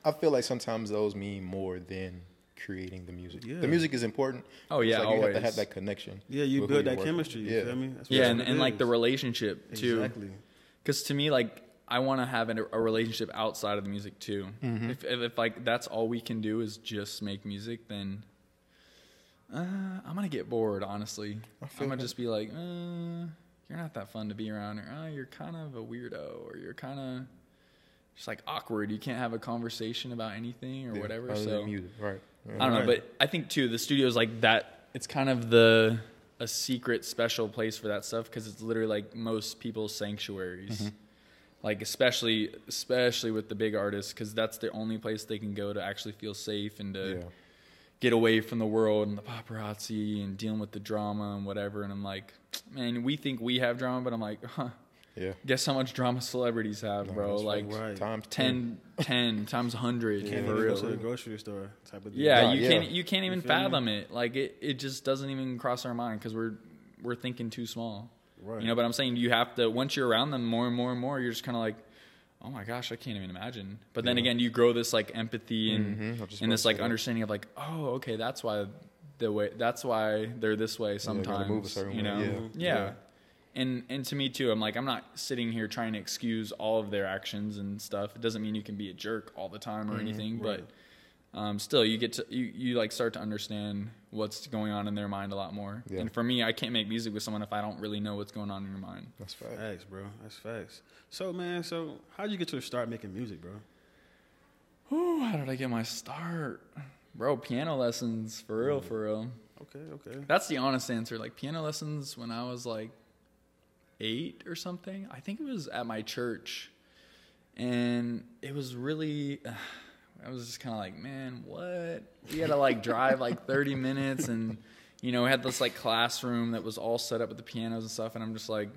I 0.05 0.11
feel 0.11 0.29
like 0.31 0.43
sometimes 0.43 0.89
those 0.91 1.15
mean 1.15 1.43
more 1.43 1.79
than 1.79 2.21
creating 2.65 3.05
the 3.05 3.11
music. 3.11 3.45
Yeah. 3.45 3.59
The 3.59 3.67
music 3.67 3.93
is 3.93 4.03
important. 4.03 4.45
Oh, 4.71 4.81
yeah, 4.81 4.99
like 4.99 5.05
you 5.07 5.11
have 5.11 5.19
to 5.21 5.27
always. 5.27 5.43
have 5.43 5.55
that 5.55 5.69
connection. 5.71 6.21
Yeah, 6.29 6.43
you 6.45 6.67
build 6.67 6.85
that 6.85 7.01
chemistry. 7.03 7.41
with. 7.43 7.51
You 7.51 7.57
Yeah, 7.57 7.63
feel 7.65 7.75
me? 7.75 7.87
That's 7.95 8.09
what- 8.09 8.17
yeah 8.17 8.27
and, 8.27 8.41
and 8.41 8.59
like 8.59 8.77
the 8.77 8.85
relationship 8.85 9.73
too 9.75 10.01
Exactly. 10.03 10.29
because 10.83 11.03
to 11.03 11.13
me 11.13 11.29
like 11.31 11.61
i 11.87 11.99
want 11.99 12.21
to 12.21 12.25
have 12.25 12.47
an, 12.49 12.59
a 12.71 12.79
relationship 12.79 13.29
outside 13.33 13.77
of 13.77 13.83
the 13.83 13.89
music 13.89 14.17
too 14.19 14.47
Mm-hmm. 14.63 14.89
if, 14.91 15.03
if, 15.03 15.19
if 15.21 15.37
like 15.37 15.63
that's 15.65 15.87
all 15.87 16.07
we 16.07 16.21
can 16.21 16.39
do 16.41 16.61
is 16.61 16.77
just 16.77 17.21
make 17.21 17.45
music 17.45 17.87
then 17.89 18.23
uh, 19.53 19.59
i'm 20.05 20.15
gonna 20.15 20.27
get 20.29 20.49
bored 20.49 20.83
honestly 20.83 21.37
i'm 21.61 21.69
gonna 21.77 21.95
that. 21.97 22.01
just 22.01 22.17
be 22.17 22.27
like 22.27 22.49
uh, 22.49 23.27
you're 23.69 23.77
not 23.77 23.93
that 23.93 24.09
fun 24.09 24.29
to 24.29 24.35
be 24.35 24.49
around 24.49 24.79
or 24.79 24.89
uh, 24.97 25.07
you're 25.07 25.25
kind 25.25 25.55
of 25.55 25.75
a 25.75 25.83
weirdo 25.83 26.45
or 26.47 26.57
you're 26.57 26.73
kind 26.73 26.99
of 26.99 27.27
just 28.15 28.27
like 28.27 28.41
awkward 28.47 28.91
you 28.91 28.97
can't 28.97 29.17
have 29.17 29.33
a 29.33 29.39
conversation 29.39 30.11
about 30.11 30.33
anything 30.33 30.87
or 30.89 30.95
Yeah, 30.95 31.01
whatever 31.01 31.35
so 31.35 31.65
music, 31.65 31.91
right? 31.99 32.19
Yeah. 32.47 32.55
I 32.63 32.69
don't 32.69 32.79
know, 32.79 32.85
but 32.85 33.09
I 33.19 33.27
think 33.27 33.49
too 33.49 33.67
the 33.67 33.79
studio's 33.79 34.15
like 34.15 34.41
that. 34.41 34.87
It's 34.93 35.07
kind 35.07 35.29
of 35.29 35.49
the 35.49 35.99
a 36.39 36.47
secret 36.47 37.05
special 37.05 37.47
place 37.47 37.77
for 37.77 37.87
that 37.87 38.03
stuff 38.05 38.25
because 38.25 38.47
it's 38.47 38.61
literally 38.61 38.87
like 38.89 39.15
most 39.15 39.59
people's 39.59 39.95
sanctuaries. 39.95 40.81
Mm-hmm. 40.81 40.95
Like 41.63 41.81
especially 41.81 42.53
especially 42.67 43.31
with 43.31 43.47
the 43.49 43.55
big 43.55 43.73
artists 43.75 44.11
because 44.13 44.33
that's 44.33 44.57
the 44.57 44.69
only 44.71 44.97
place 44.97 45.23
they 45.23 45.39
can 45.39 45.53
go 45.53 45.71
to 45.71 45.81
actually 45.81 46.11
feel 46.11 46.33
safe 46.33 46.79
and 46.79 46.93
to 46.95 47.15
Yeah. 47.19 47.23
get 48.01 48.11
away 48.13 48.41
from 48.41 48.59
the 48.59 48.65
world 48.65 49.07
and 49.07 49.17
the 49.17 49.21
paparazzi 49.21 50.21
and 50.23 50.37
dealing 50.37 50.59
with 50.59 50.71
the 50.71 50.79
drama 50.81 51.37
and 51.37 51.45
whatever. 51.45 51.83
And 51.83 51.91
I'm 51.93 52.03
like, 52.03 52.33
man, 52.71 53.01
we 53.03 53.15
think 53.15 53.39
we 53.39 53.59
have 53.59 53.77
drama, 53.77 54.01
but 54.01 54.11
I'm 54.13 54.19
like, 54.21 54.43
huh. 54.43 54.69
Yeah. 55.15 55.33
Guess 55.45 55.65
how 55.67 55.73
much 55.73 55.93
drama 55.93 56.21
celebrities 56.21 56.81
have, 56.81 57.07
No, 57.07 57.13
bro? 57.13 57.31
that's 57.33 57.43
Like 57.43 57.65
Right. 57.71 57.95
Times 57.95 58.25
10, 58.29 58.79
10 59.01 59.45
times 59.45 59.75
100 59.75 60.21
Can't 60.21 60.31
for 60.31 60.37
even 60.37 60.55
real. 60.55 60.75
go 60.75 60.81
to 60.81 60.87
the 60.87 60.97
grocery 60.97 61.37
store 61.37 61.69
type 61.85 62.05
of 62.05 62.13
deal. 62.13 62.21
Yeah, 62.21 62.41
Yeah, 62.41 62.53
you 62.53 62.61
yeah. 62.61 62.69
can't 62.69 62.89
you 62.91 63.03
can't 63.03 63.23
even 63.25 63.37
You 63.37 63.41
feel 63.43 63.57
me? 63.57 63.63
fathom 63.63 63.87
it. 63.89 64.11
Like 64.11 64.35
it, 64.35 64.57
it 64.61 64.73
just 64.79 65.05
doesn't 65.05 65.29
even 65.29 65.57
cross 65.59 65.85
our 65.85 65.93
mind 65.93 66.19
because 66.19 66.33
we're 66.33 66.53
we're 67.01 67.15
thinking 67.15 67.49
too 67.49 67.65
small. 67.67 68.09
Right. 68.41 68.61
You 68.61 68.67
know, 68.67 68.75
but 68.75 68.85
I'm 68.85 68.93
saying 68.93 69.15
you 69.17 69.29
have 69.29 69.53
to 69.55 69.69
once 69.69 69.95
you're 69.95 70.07
around 70.07 70.31
them 70.31 70.45
more 70.45 70.65
and 70.67 70.75
more 70.75 70.91
and 70.91 70.99
more, 70.99 71.19
you're 71.19 71.31
just 71.31 71.43
kind 71.43 71.55
of 71.55 71.61
like, 71.61 71.75
oh 72.41 72.49
my 72.49 72.63
gosh, 72.63 72.91
I 72.91 72.95
can't 72.95 73.15
even 73.15 73.29
imagine. 73.29 73.79
But 73.93 74.05
then 74.05 74.17
Yeah. 74.17 74.21
again, 74.23 74.39
you 74.39 74.49
grow 74.49 74.73
this 74.73 74.93
like 74.93 75.11
empathy 75.13 75.75
and 75.75 75.97
Mhm, 75.97 76.17
I 76.17 76.21
was 76.21 76.29
just 76.31 76.41
and 76.41 76.49
about 76.49 76.53
this 76.53 76.61
to 76.63 76.67
like 76.69 76.75
say 76.75 76.77
that. 76.79 76.83
understanding 76.85 77.23
of 77.23 77.29
like, 77.29 77.47
oh, 77.55 77.85
okay, 77.97 78.15
that's 78.15 78.43
why 78.43 78.65
the 79.19 79.31
way 79.31 79.51
that's 79.55 79.85
why 79.85 80.25
they're 80.39 80.55
this 80.55 80.79
way 80.79 80.97
gotta 80.97 81.13
move 81.13 81.25
a 81.65 81.69
sometimes. 81.69 81.71
certain 81.71 81.91
you 81.91 81.97
way, 82.03 82.03
know, 82.03 82.49
yeah. 82.55 82.67
yeah. 82.87 82.91
Yeah. 83.53 83.61
And 83.61 83.83
and 83.89 84.05
to 84.05 84.15
me 84.15 84.29
too, 84.29 84.51
I'm 84.51 84.59
like 84.59 84.75
I'm 84.75 84.85
not 84.85 85.03
sitting 85.15 85.51
here 85.51 85.67
trying 85.67 85.93
to 85.93 85.99
excuse 85.99 86.51
all 86.53 86.79
of 86.79 86.91
their 86.91 87.05
actions 87.05 87.57
and 87.57 87.81
stuff. 87.81 88.15
It 88.15 88.21
doesn't 88.21 88.41
mean 88.41 88.55
you 88.55 88.63
can 88.63 88.75
be 88.75 88.89
a 88.89 88.93
jerk 88.93 89.31
all 89.35 89.49
the 89.49 89.59
time 89.59 89.87
Mm-hmm. 89.87 89.95
or 89.95 89.99
anything, 89.99 90.39
right. 90.39 90.63
but 91.33 91.39
um, 91.39 91.57
still 91.57 91.83
you 91.83 91.97
get 91.97 92.13
to 92.13 92.25
you, 92.29 92.45
you 92.55 92.75
like 92.77 92.91
start 92.91 93.13
to 93.13 93.19
understand 93.19 93.89
what's 94.11 94.45
going 94.45 94.71
on 94.71 94.87
in 94.87 94.93
their 94.93 95.07
mind 95.07 95.31
a 95.31 95.35
lot 95.35 95.53
more. 95.53 95.83
Yeah. 95.89 96.01
And 96.01 96.11
for 96.13 96.21
me, 96.23 96.43
I 96.43 96.51
can't 96.51 96.71
make 96.71 96.87
music 96.87 97.11
with 97.13 97.23
someone 97.23 97.41
if 97.41 97.51
I 97.51 97.59
don't 97.61 97.79
really 97.79 97.99
know 97.99 98.15
what's 98.17 98.31
going 98.31 98.51
on 98.51 98.63
in 98.65 98.69
your 98.69 98.79
mind. 98.79 99.07
That's 99.17 99.33
fact. 99.33 99.55
Facts, 99.57 99.83
bro. 99.83 100.03
That's 100.21 100.35
facts. 100.37 100.81
So, 101.09 101.33
man, 101.33 101.63
so 101.63 101.95
how'd 102.17 102.29
you 102.29 102.37
get 102.37 102.49
to 102.49 102.61
start 102.61 102.87
making 102.87 103.13
music, 103.15 103.41
bro? 103.41 103.53
Ooh, 104.91 105.21
how 105.23 105.37
did 105.37 105.49
I 105.49 105.55
get 105.55 105.69
my 105.71 105.81
start, 105.81 106.61
bro? 107.15 107.35
Piano 107.37 107.75
lessons 107.77 108.41
for 108.41 108.65
real, 108.65 108.81
for 108.81 109.03
real. 109.05 109.27
Okay, 109.61 109.79
okay. 109.93 110.19
That's 110.27 110.47
the 110.47 110.57
honest 110.57 110.91
answer. 110.91 111.17
Like 111.17 111.35
piano 111.35 111.63
lessons 111.63 112.15
when 112.17 112.29
I 112.29 112.43
was 112.43 112.65
like 112.65 112.91
eight 114.03 114.43
or 114.45 114.55
something. 114.55 115.07
I 115.09 115.19
think 115.19 115.39
it 115.39 115.45
was 115.45 115.67
at 115.67 115.87
my 115.87 116.01
church, 116.01 116.71
and 117.57 118.23
it 118.41 118.53
was 118.53 118.75
really. 118.75 119.39
I 120.25 120.29
was 120.29 120.45
just 120.45 120.61
kind 120.61 120.73
of 120.73 120.79
like, 120.79 120.97
man, 120.97 121.43
what? 121.45 122.03
We 122.31 122.39
had 122.39 122.49
to 122.49 122.55
like 122.55 122.81
drive 122.81 123.19
like 123.19 123.45
thirty 123.45 123.75
minutes, 123.75 124.27
and 124.27 124.57
you 125.01 125.11
know, 125.11 125.23
we 125.23 125.29
had 125.29 125.43
this 125.43 125.59
like 125.59 125.75
classroom 125.75 126.51
that 126.51 126.63
was 126.63 126.77
all 126.77 126.97
set 126.97 127.19
up 127.19 127.27
with 127.27 127.37
the 127.37 127.43
pianos 127.43 127.83
and 127.83 127.91
stuff, 127.91 128.15
and 128.15 128.23
I'm 128.23 128.33
just 128.33 128.47
like, 128.47 128.69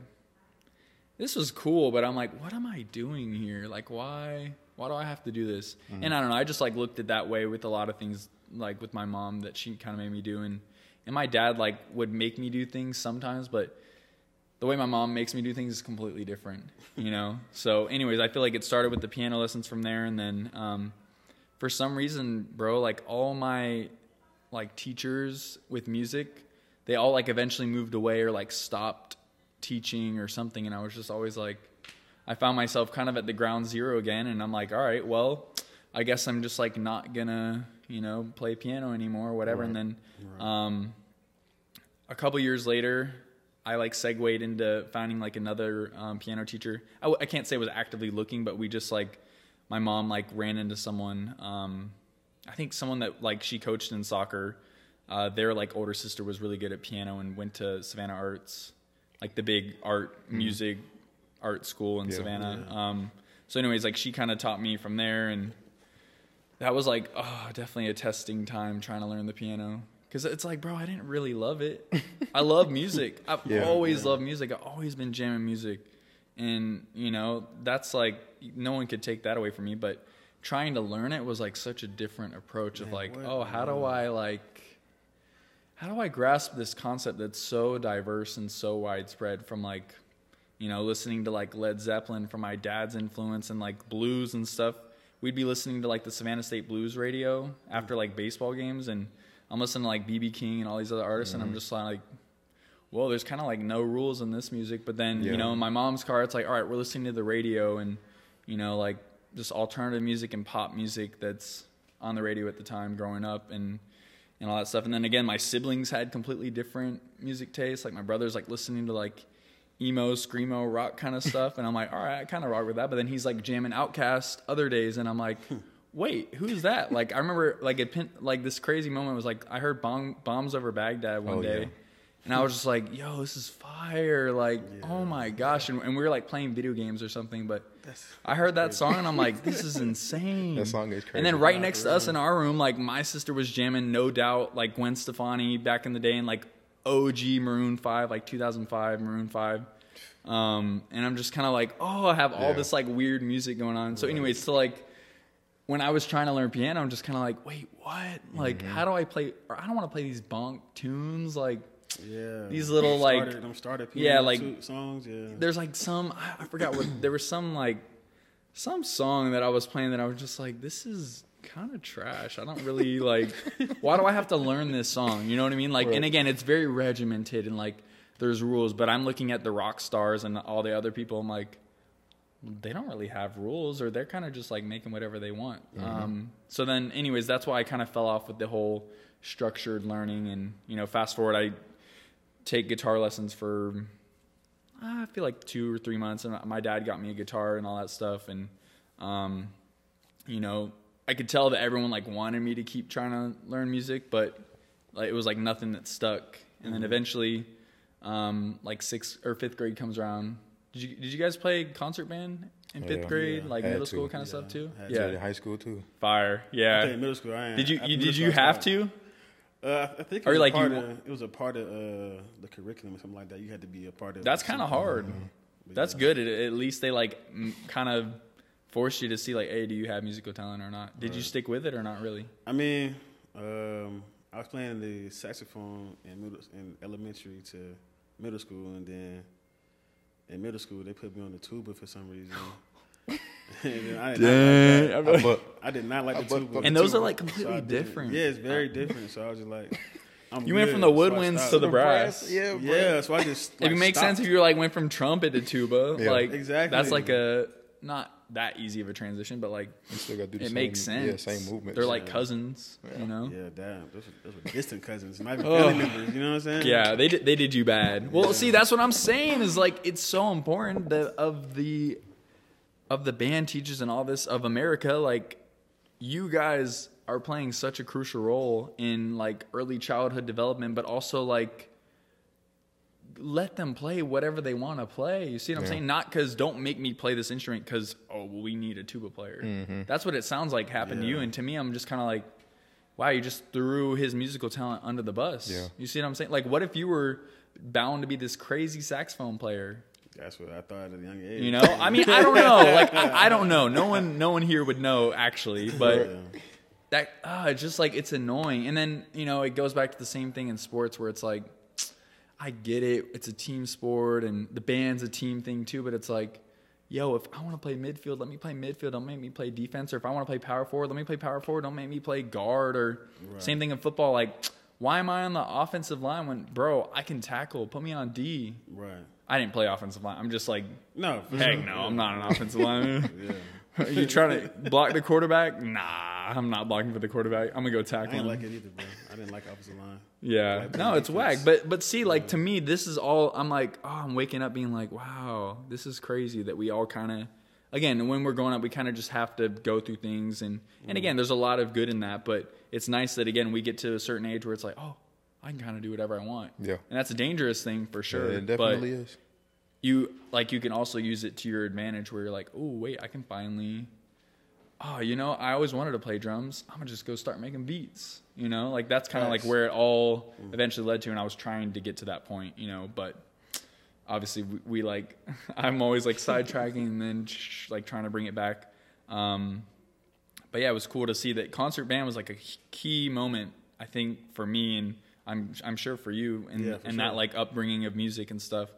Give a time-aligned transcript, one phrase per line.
[1.19, 3.67] this was cool, but I'm like, what am I doing here?
[3.69, 4.55] Like, why?
[4.75, 5.77] Why do I have to do this?
[5.91, 6.05] Mm-hmm.
[6.05, 6.35] And I don't know.
[6.35, 9.05] I just like looked at that way with a lot of things, like with my
[9.05, 10.61] mom that she kind of made me do, and
[11.07, 13.81] and my dad like would make me do things sometimes, but
[14.61, 16.65] the way my mom makes me do things is completely different,
[16.97, 17.39] you know.
[17.53, 20.51] so, anyways, I feel like it started with the piano lessons from there, and then
[20.55, 20.93] um,
[21.59, 23.89] for some reason, bro, like all my
[24.53, 26.45] like teachers with music,
[26.87, 29.17] they all like eventually moved away or like stopped
[29.61, 31.59] teaching or something, and I was just always like,
[32.27, 35.07] I found myself kind of at the ground zero again, and I'm like, all right,
[35.07, 35.47] well,
[35.95, 39.77] I guess I'm just like not gonna, you know, play piano anymore or whatever, and
[39.77, 39.97] then.
[40.41, 40.95] Um,
[42.09, 43.13] a couple years later,
[43.67, 46.83] I like segued into finding like another um, piano teacher.
[47.03, 49.19] I, w- I can't say I was actively looking, but we just like
[49.69, 51.35] my mom like ran into someone.
[51.41, 51.91] Um,
[52.49, 54.57] I think someone that like she coached in soccer.
[55.09, 58.73] Uh, their like older sister was really good at piano and went to Savannah Arts,
[59.21, 60.79] like the big art music
[61.43, 62.17] art school in Yeah.
[62.17, 62.67] Savannah.
[62.73, 63.11] Um,
[63.49, 65.53] so, anyways, like she kind of taught me from there, and
[66.59, 70.45] that was like oh, definitely a testing time trying to learn the piano because it's
[70.45, 71.93] like, bro, I didn't really love it.
[72.35, 73.21] I love music.
[73.29, 73.65] I've Yeah.
[73.65, 74.53] always loved music.
[74.53, 75.81] I've always been jamming music,
[76.37, 78.19] and you know that's like
[78.55, 79.75] no one could take that away from me.
[79.75, 80.07] But
[80.43, 83.83] trying to learn it was like such a different approach of like, oh, how do
[83.85, 84.63] I like
[85.75, 89.95] how do I grasp this concept that's so diverse and so widespread from like,
[90.59, 94.49] you know, listening to like Led Zeppelin from my dad's influence and like blues and
[94.49, 94.77] stuff.
[95.21, 99.07] We'd be listening to like the Savannah State Blues radio after like baseball games, and
[99.51, 101.59] I'm listening to like BB King and all these other artists, and I'm mm-hmm.
[101.59, 102.01] just like,
[102.91, 104.85] well, there's kind of like no rules in this music.
[104.85, 105.33] But then, Yeah.
[105.33, 107.79] you know, in my mom's car, it's like, all right, we're listening to the radio
[107.79, 107.99] and,
[108.47, 108.97] you know, like
[109.35, 111.65] just alternative music and pop music that's
[112.01, 113.79] on the radio at the time growing up and,
[114.41, 114.85] and all that stuff.
[114.85, 117.85] And then again, my siblings had completely different music tastes.
[117.85, 119.25] Like my brother's like listening to like
[119.81, 121.59] emo, screamo, rock kind of stuff.
[121.59, 122.89] And I'm like, all right, I kind of rock with that.
[122.89, 124.97] But then he's like jamming OutKast other days.
[124.97, 125.39] And I'm like,
[125.97, 126.93] wait, who's that?
[126.93, 130.15] Like, I remember like it pin, like this crazy moment was like, I heard bong,
[130.23, 131.61] bombs over Baghdad one Oh, day.
[131.63, 131.67] yeah.
[132.27, 134.33] And I was just like, yo, this is fire.
[134.33, 135.69] Like, oh my gosh.
[135.69, 137.47] And, and we were like playing video games or something.
[137.47, 137.63] But
[138.25, 140.57] I heard that song and I'm like, this is insane.
[140.57, 141.19] That song is crazy.
[141.19, 144.11] And then right next to us in our room, like my sister was jamming No
[144.11, 146.45] Doubt, like Gwen Stefani back in the day, and like
[146.85, 149.63] OG Maroon Five, like 2005 Maroon Five.
[150.25, 152.53] Um, and I'm just kind of like, oh, I have all Yeah.
[152.55, 153.97] this like weird music going on.
[153.97, 154.85] So, anyways, so like
[155.67, 158.21] when I was trying to learn piano, I'm just kind of like, wait, what?
[158.35, 158.69] Like, Mm-hmm.
[158.69, 159.33] how do I play?
[159.49, 161.61] Or I don't want to play these bonk tunes, like.
[162.05, 162.47] Yeah.
[162.49, 165.07] These little, like- starter, them starter Yeah, like- songs.
[165.07, 165.29] Yeah.
[165.39, 167.79] there's like some I, I forgot what there was some like
[168.53, 171.81] some song that I was playing that I was just like this is kind of
[171.81, 172.39] trash.
[172.39, 173.31] I don't really like
[173.81, 175.27] why do I have to learn this song?
[175.29, 175.73] You know what I mean?
[175.73, 177.77] Like and again, it's very regimented and like
[178.19, 181.29] there's rules, but I'm looking at the rock stars and all the other people I'm
[181.29, 181.57] like
[182.43, 185.63] they don't really have rules or they're kind of just like making whatever they want.
[185.79, 188.89] Um, so then anyways, that's why I kind of fell off with the whole
[189.23, 191.53] structured learning and you know, fast forward I
[192.45, 193.75] take guitar lessons for
[194.83, 197.57] uh, I feel like two or three months, and my dad got me a guitar
[197.57, 198.49] and all that stuff, and
[198.99, 199.49] um,
[200.27, 200.73] you know,
[201.09, 204.39] I could tell that everyone like wanted me to keep trying to learn music, but
[204.93, 206.39] like it was like nothing that stuck.
[206.63, 207.47] And then eventually,
[208.03, 210.39] um, like sixth or fifth grade comes around.
[210.77, 213.09] Did you did you guys play concert band in fifth Yeah.
[213.09, 213.49] grade, Yeah.
[213.51, 213.87] like middle to.
[213.87, 214.39] school kind of Yeah.
[214.41, 214.71] stuff too?
[214.79, 215.83] Yeah, Yeah, in high school too.
[216.01, 216.43] fire.
[216.53, 216.83] Yeah.
[216.83, 217.35] think in middle school.
[217.35, 218.91] I ain't, Did you, you did you have to?
[219.63, 221.57] Uh, I think it Or was like a part you- of, it was a part
[221.57, 223.41] of uh, the curriculum or something like that.
[223.41, 224.25] You had to be a part of.
[224.25, 224.47] That's it.
[224.47, 225.07] kind of hard.
[225.67, 226.19] That's good.
[226.19, 227.19] At, at least they like
[227.67, 228.13] kind of
[228.69, 231.01] force you to see like, hey, do you have musical talent or not?
[231.01, 232.27] Did you stick with it or not really?
[232.47, 232.95] I mean,
[233.35, 237.75] um, I was playing the saxophone in middle in elementary to
[238.21, 239.25] middle school, and then
[240.31, 242.35] in middle school they put me on the tuba for some reason.
[243.63, 244.21] and I, did
[244.93, 245.23] not like that.
[245.23, 246.59] But I did not like I the tuba.
[246.61, 246.99] And those tuba.
[246.99, 248.13] are like completely didn't- different.
[248.13, 249.11] Yeah, it's very different.
[249.11, 249.79] So I was just like,
[250.33, 250.73] I'm You went good.
[250.73, 251.51] from the woodwinds stopped.
[251.53, 252.29] to the brass.
[252.31, 252.61] Yeah, bro.
[252.75, 253.53] Yeah, so I just.
[253.61, 256.11] If it makes sense if you like went from trumpet to tuba, Yeah.
[256.11, 256.77] like Exactly.
[256.77, 257.47] that's like a
[257.83, 260.55] not that easy of a transition, but like You still gotta do the it same,
[260.55, 261.07] makes sense.
[261.27, 261.77] Yeah, same movement.
[261.77, 263.31] They're like cousins, you know.
[263.33, 263.89] Yeah, damn.
[263.95, 265.69] Those were, those were distant cousins, not even Oh.
[265.69, 266.15] family members.
[266.15, 266.67] You know what I'm saying?
[266.67, 268.11] Yeah, they did, they did you bad.
[268.13, 271.99] Well, see, that's what I'm saying is like it's so important that of the
[272.91, 275.37] of the band teachers and all this of America, like
[275.99, 281.23] you guys are playing such a crucial role in like early childhood development, but also
[281.23, 281.71] like
[283.19, 285.29] let them play whatever they want to play.
[285.29, 285.71] You see what I'm Yeah.
[285.71, 285.87] saying?
[285.87, 289.11] Not because don't make me play this instrument because oh well, we need a tuba
[289.11, 289.85] player.
[289.87, 291.19] That's what it sounds like happened to you.
[291.21, 292.25] And to me, I'm just kind of like,
[292.97, 295.51] wow, you just threw his musical talent under the bus.
[295.51, 295.69] Yeah.
[295.79, 296.31] You see what I'm saying?
[296.31, 297.21] Like, what if you were
[297.61, 299.83] bound to be this crazy saxophone player?
[300.17, 301.43] That's what I thought at a young age.
[301.43, 301.61] You know?
[301.61, 302.73] I mean, I don't know.
[302.75, 303.69] Like, I, I don't know.
[303.69, 306.17] No one, no one here would know actually, but Yeah.
[306.91, 308.67] that ah, it's just like it's annoying.
[308.67, 311.23] And then you know, it goes back to the same thing in sports where it's
[311.23, 311.45] like,
[312.39, 315.95] I get it, it's a team sport and the band's a team thing too, but
[315.95, 316.39] it's like,
[316.89, 318.93] yo, if I want to play midfield, let me play midfield.
[318.93, 319.93] Don't make me play defense.
[319.93, 321.63] Or if I want to play power forward, let me play power forward.
[321.63, 322.77] Don't make me play guard.
[322.77, 324.13] Or same thing in football.
[324.13, 324.45] Like,
[324.79, 327.67] why am I on the offensive line when, bro, I can tackle.
[327.67, 328.55] Put me on D.
[328.71, 328.93] Right.
[329.29, 330.17] I didn't play offensive line.
[330.19, 331.23] I'm just like, No.
[331.33, 331.63] heck sure.
[331.65, 333.11] no, I'm not an offensive lineman.
[333.79, 333.85] Yeah.
[333.85, 335.61] Are you trying to block the quarterback?
[335.61, 337.51] Nah, I'm not blocking for the quarterback.
[337.51, 338.27] I'm gonna go I tackle didn't him.
[338.29, 338.85] like it either, bro.
[339.17, 340.01] I didn't like opposite line.
[340.21, 341.39] Yeah, no, it's whack.
[341.45, 343.33] But but see, like to me, this is all.
[343.35, 346.87] I'm like, oh, I'm waking up being like, wow, this is crazy that we all
[346.87, 347.29] kind of.
[347.73, 350.61] again, when we're growing up, we kind of just have to go through things, and
[350.87, 351.17] and again, mm-hmm.
[351.17, 353.95] there's a lot of good in that, but it's nice that again we get to
[353.95, 354.97] a certain age where it's like, oh,
[355.43, 356.53] I can kind of do whatever I want.
[356.61, 356.77] Yeah.
[356.91, 358.33] and that's a dangerous thing for sure.
[358.33, 359.17] Yeah, it definitely but is.
[359.81, 362.99] you like you can also use it to your advantage where you're like, oh wait,
[363.03, 363.87] I can finally
[364.81, 366.65] oh, you know, I always wanted to play drums.
[366.69, 368.21] I'm gonna just go start making beats.
[368.37, 371.23] You know, like that's kind of like where it all eventually led to, and I
[371.23, 372.59] was trying to get to that point.
[372.59, 373.17] You know, but
[374.09, 375.19] obviously we, we like
[375.57, 378.73] I'm always like sidetracking and then sh- like trying to bring it back.
[379.09, 379.63] Um,
[380.53, 382.37] but yeah, it was cool to see that concert band was like a
[382.71, 383.53] key moment.
[383.79, 384.95] I think for me and
[385.27, 388.71] I'm I'm sure for you and Yeah, and that like upbringing of music and stuff,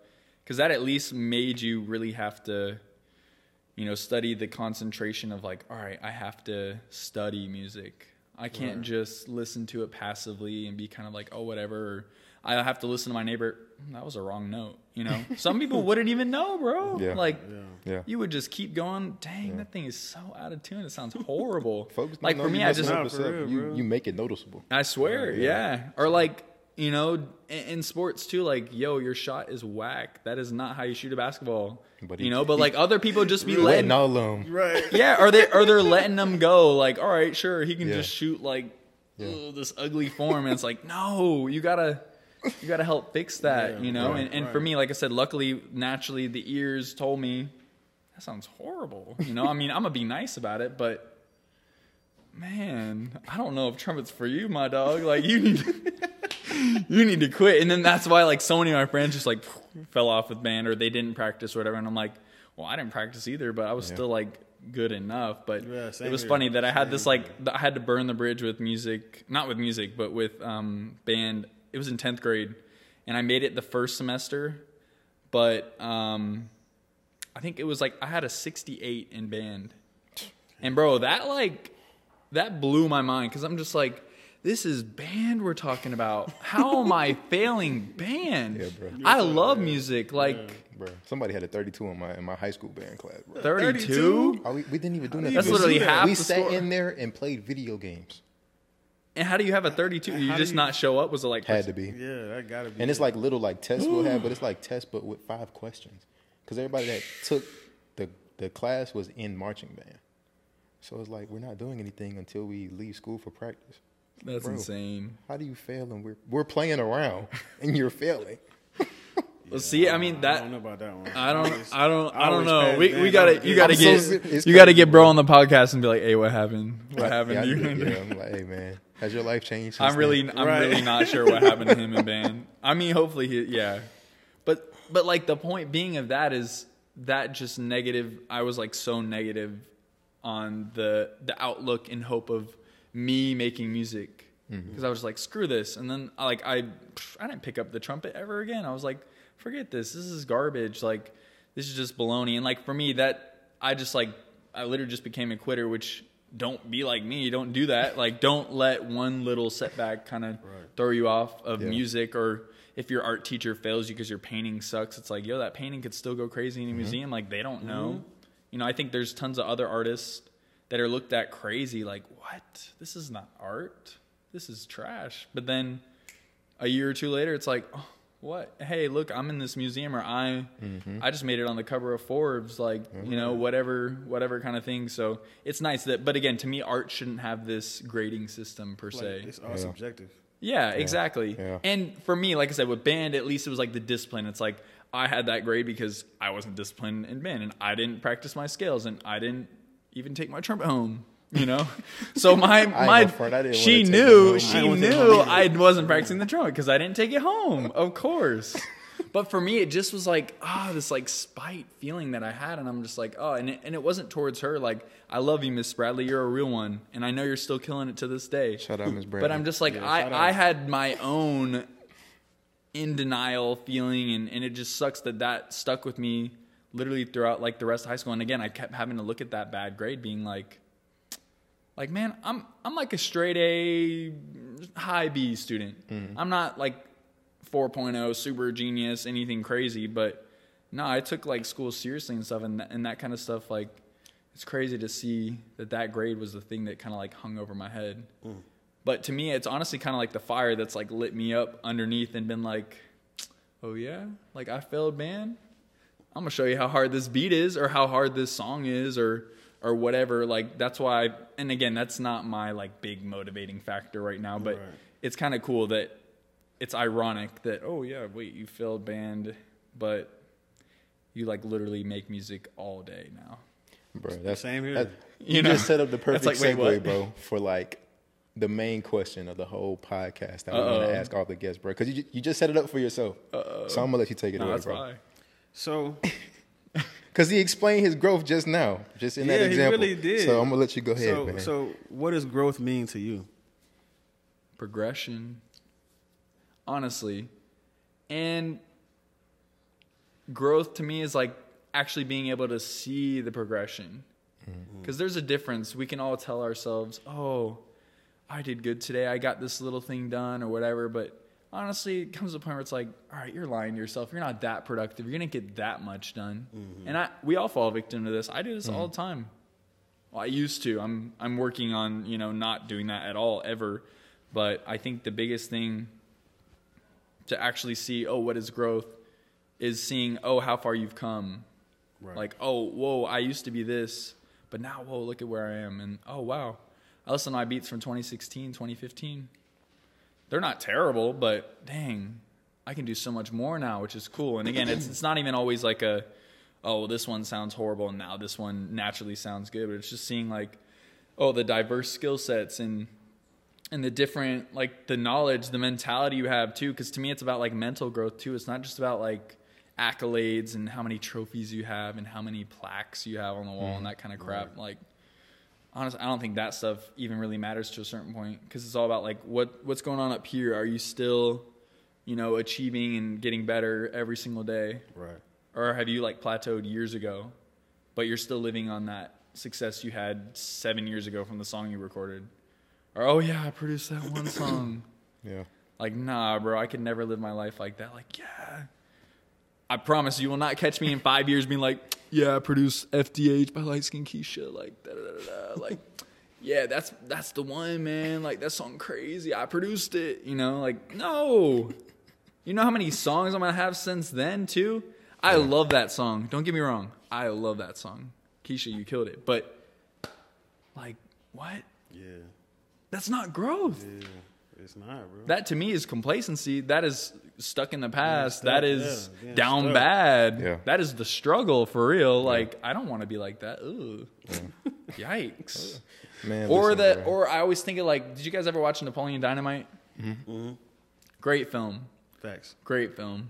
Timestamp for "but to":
248.84-249.12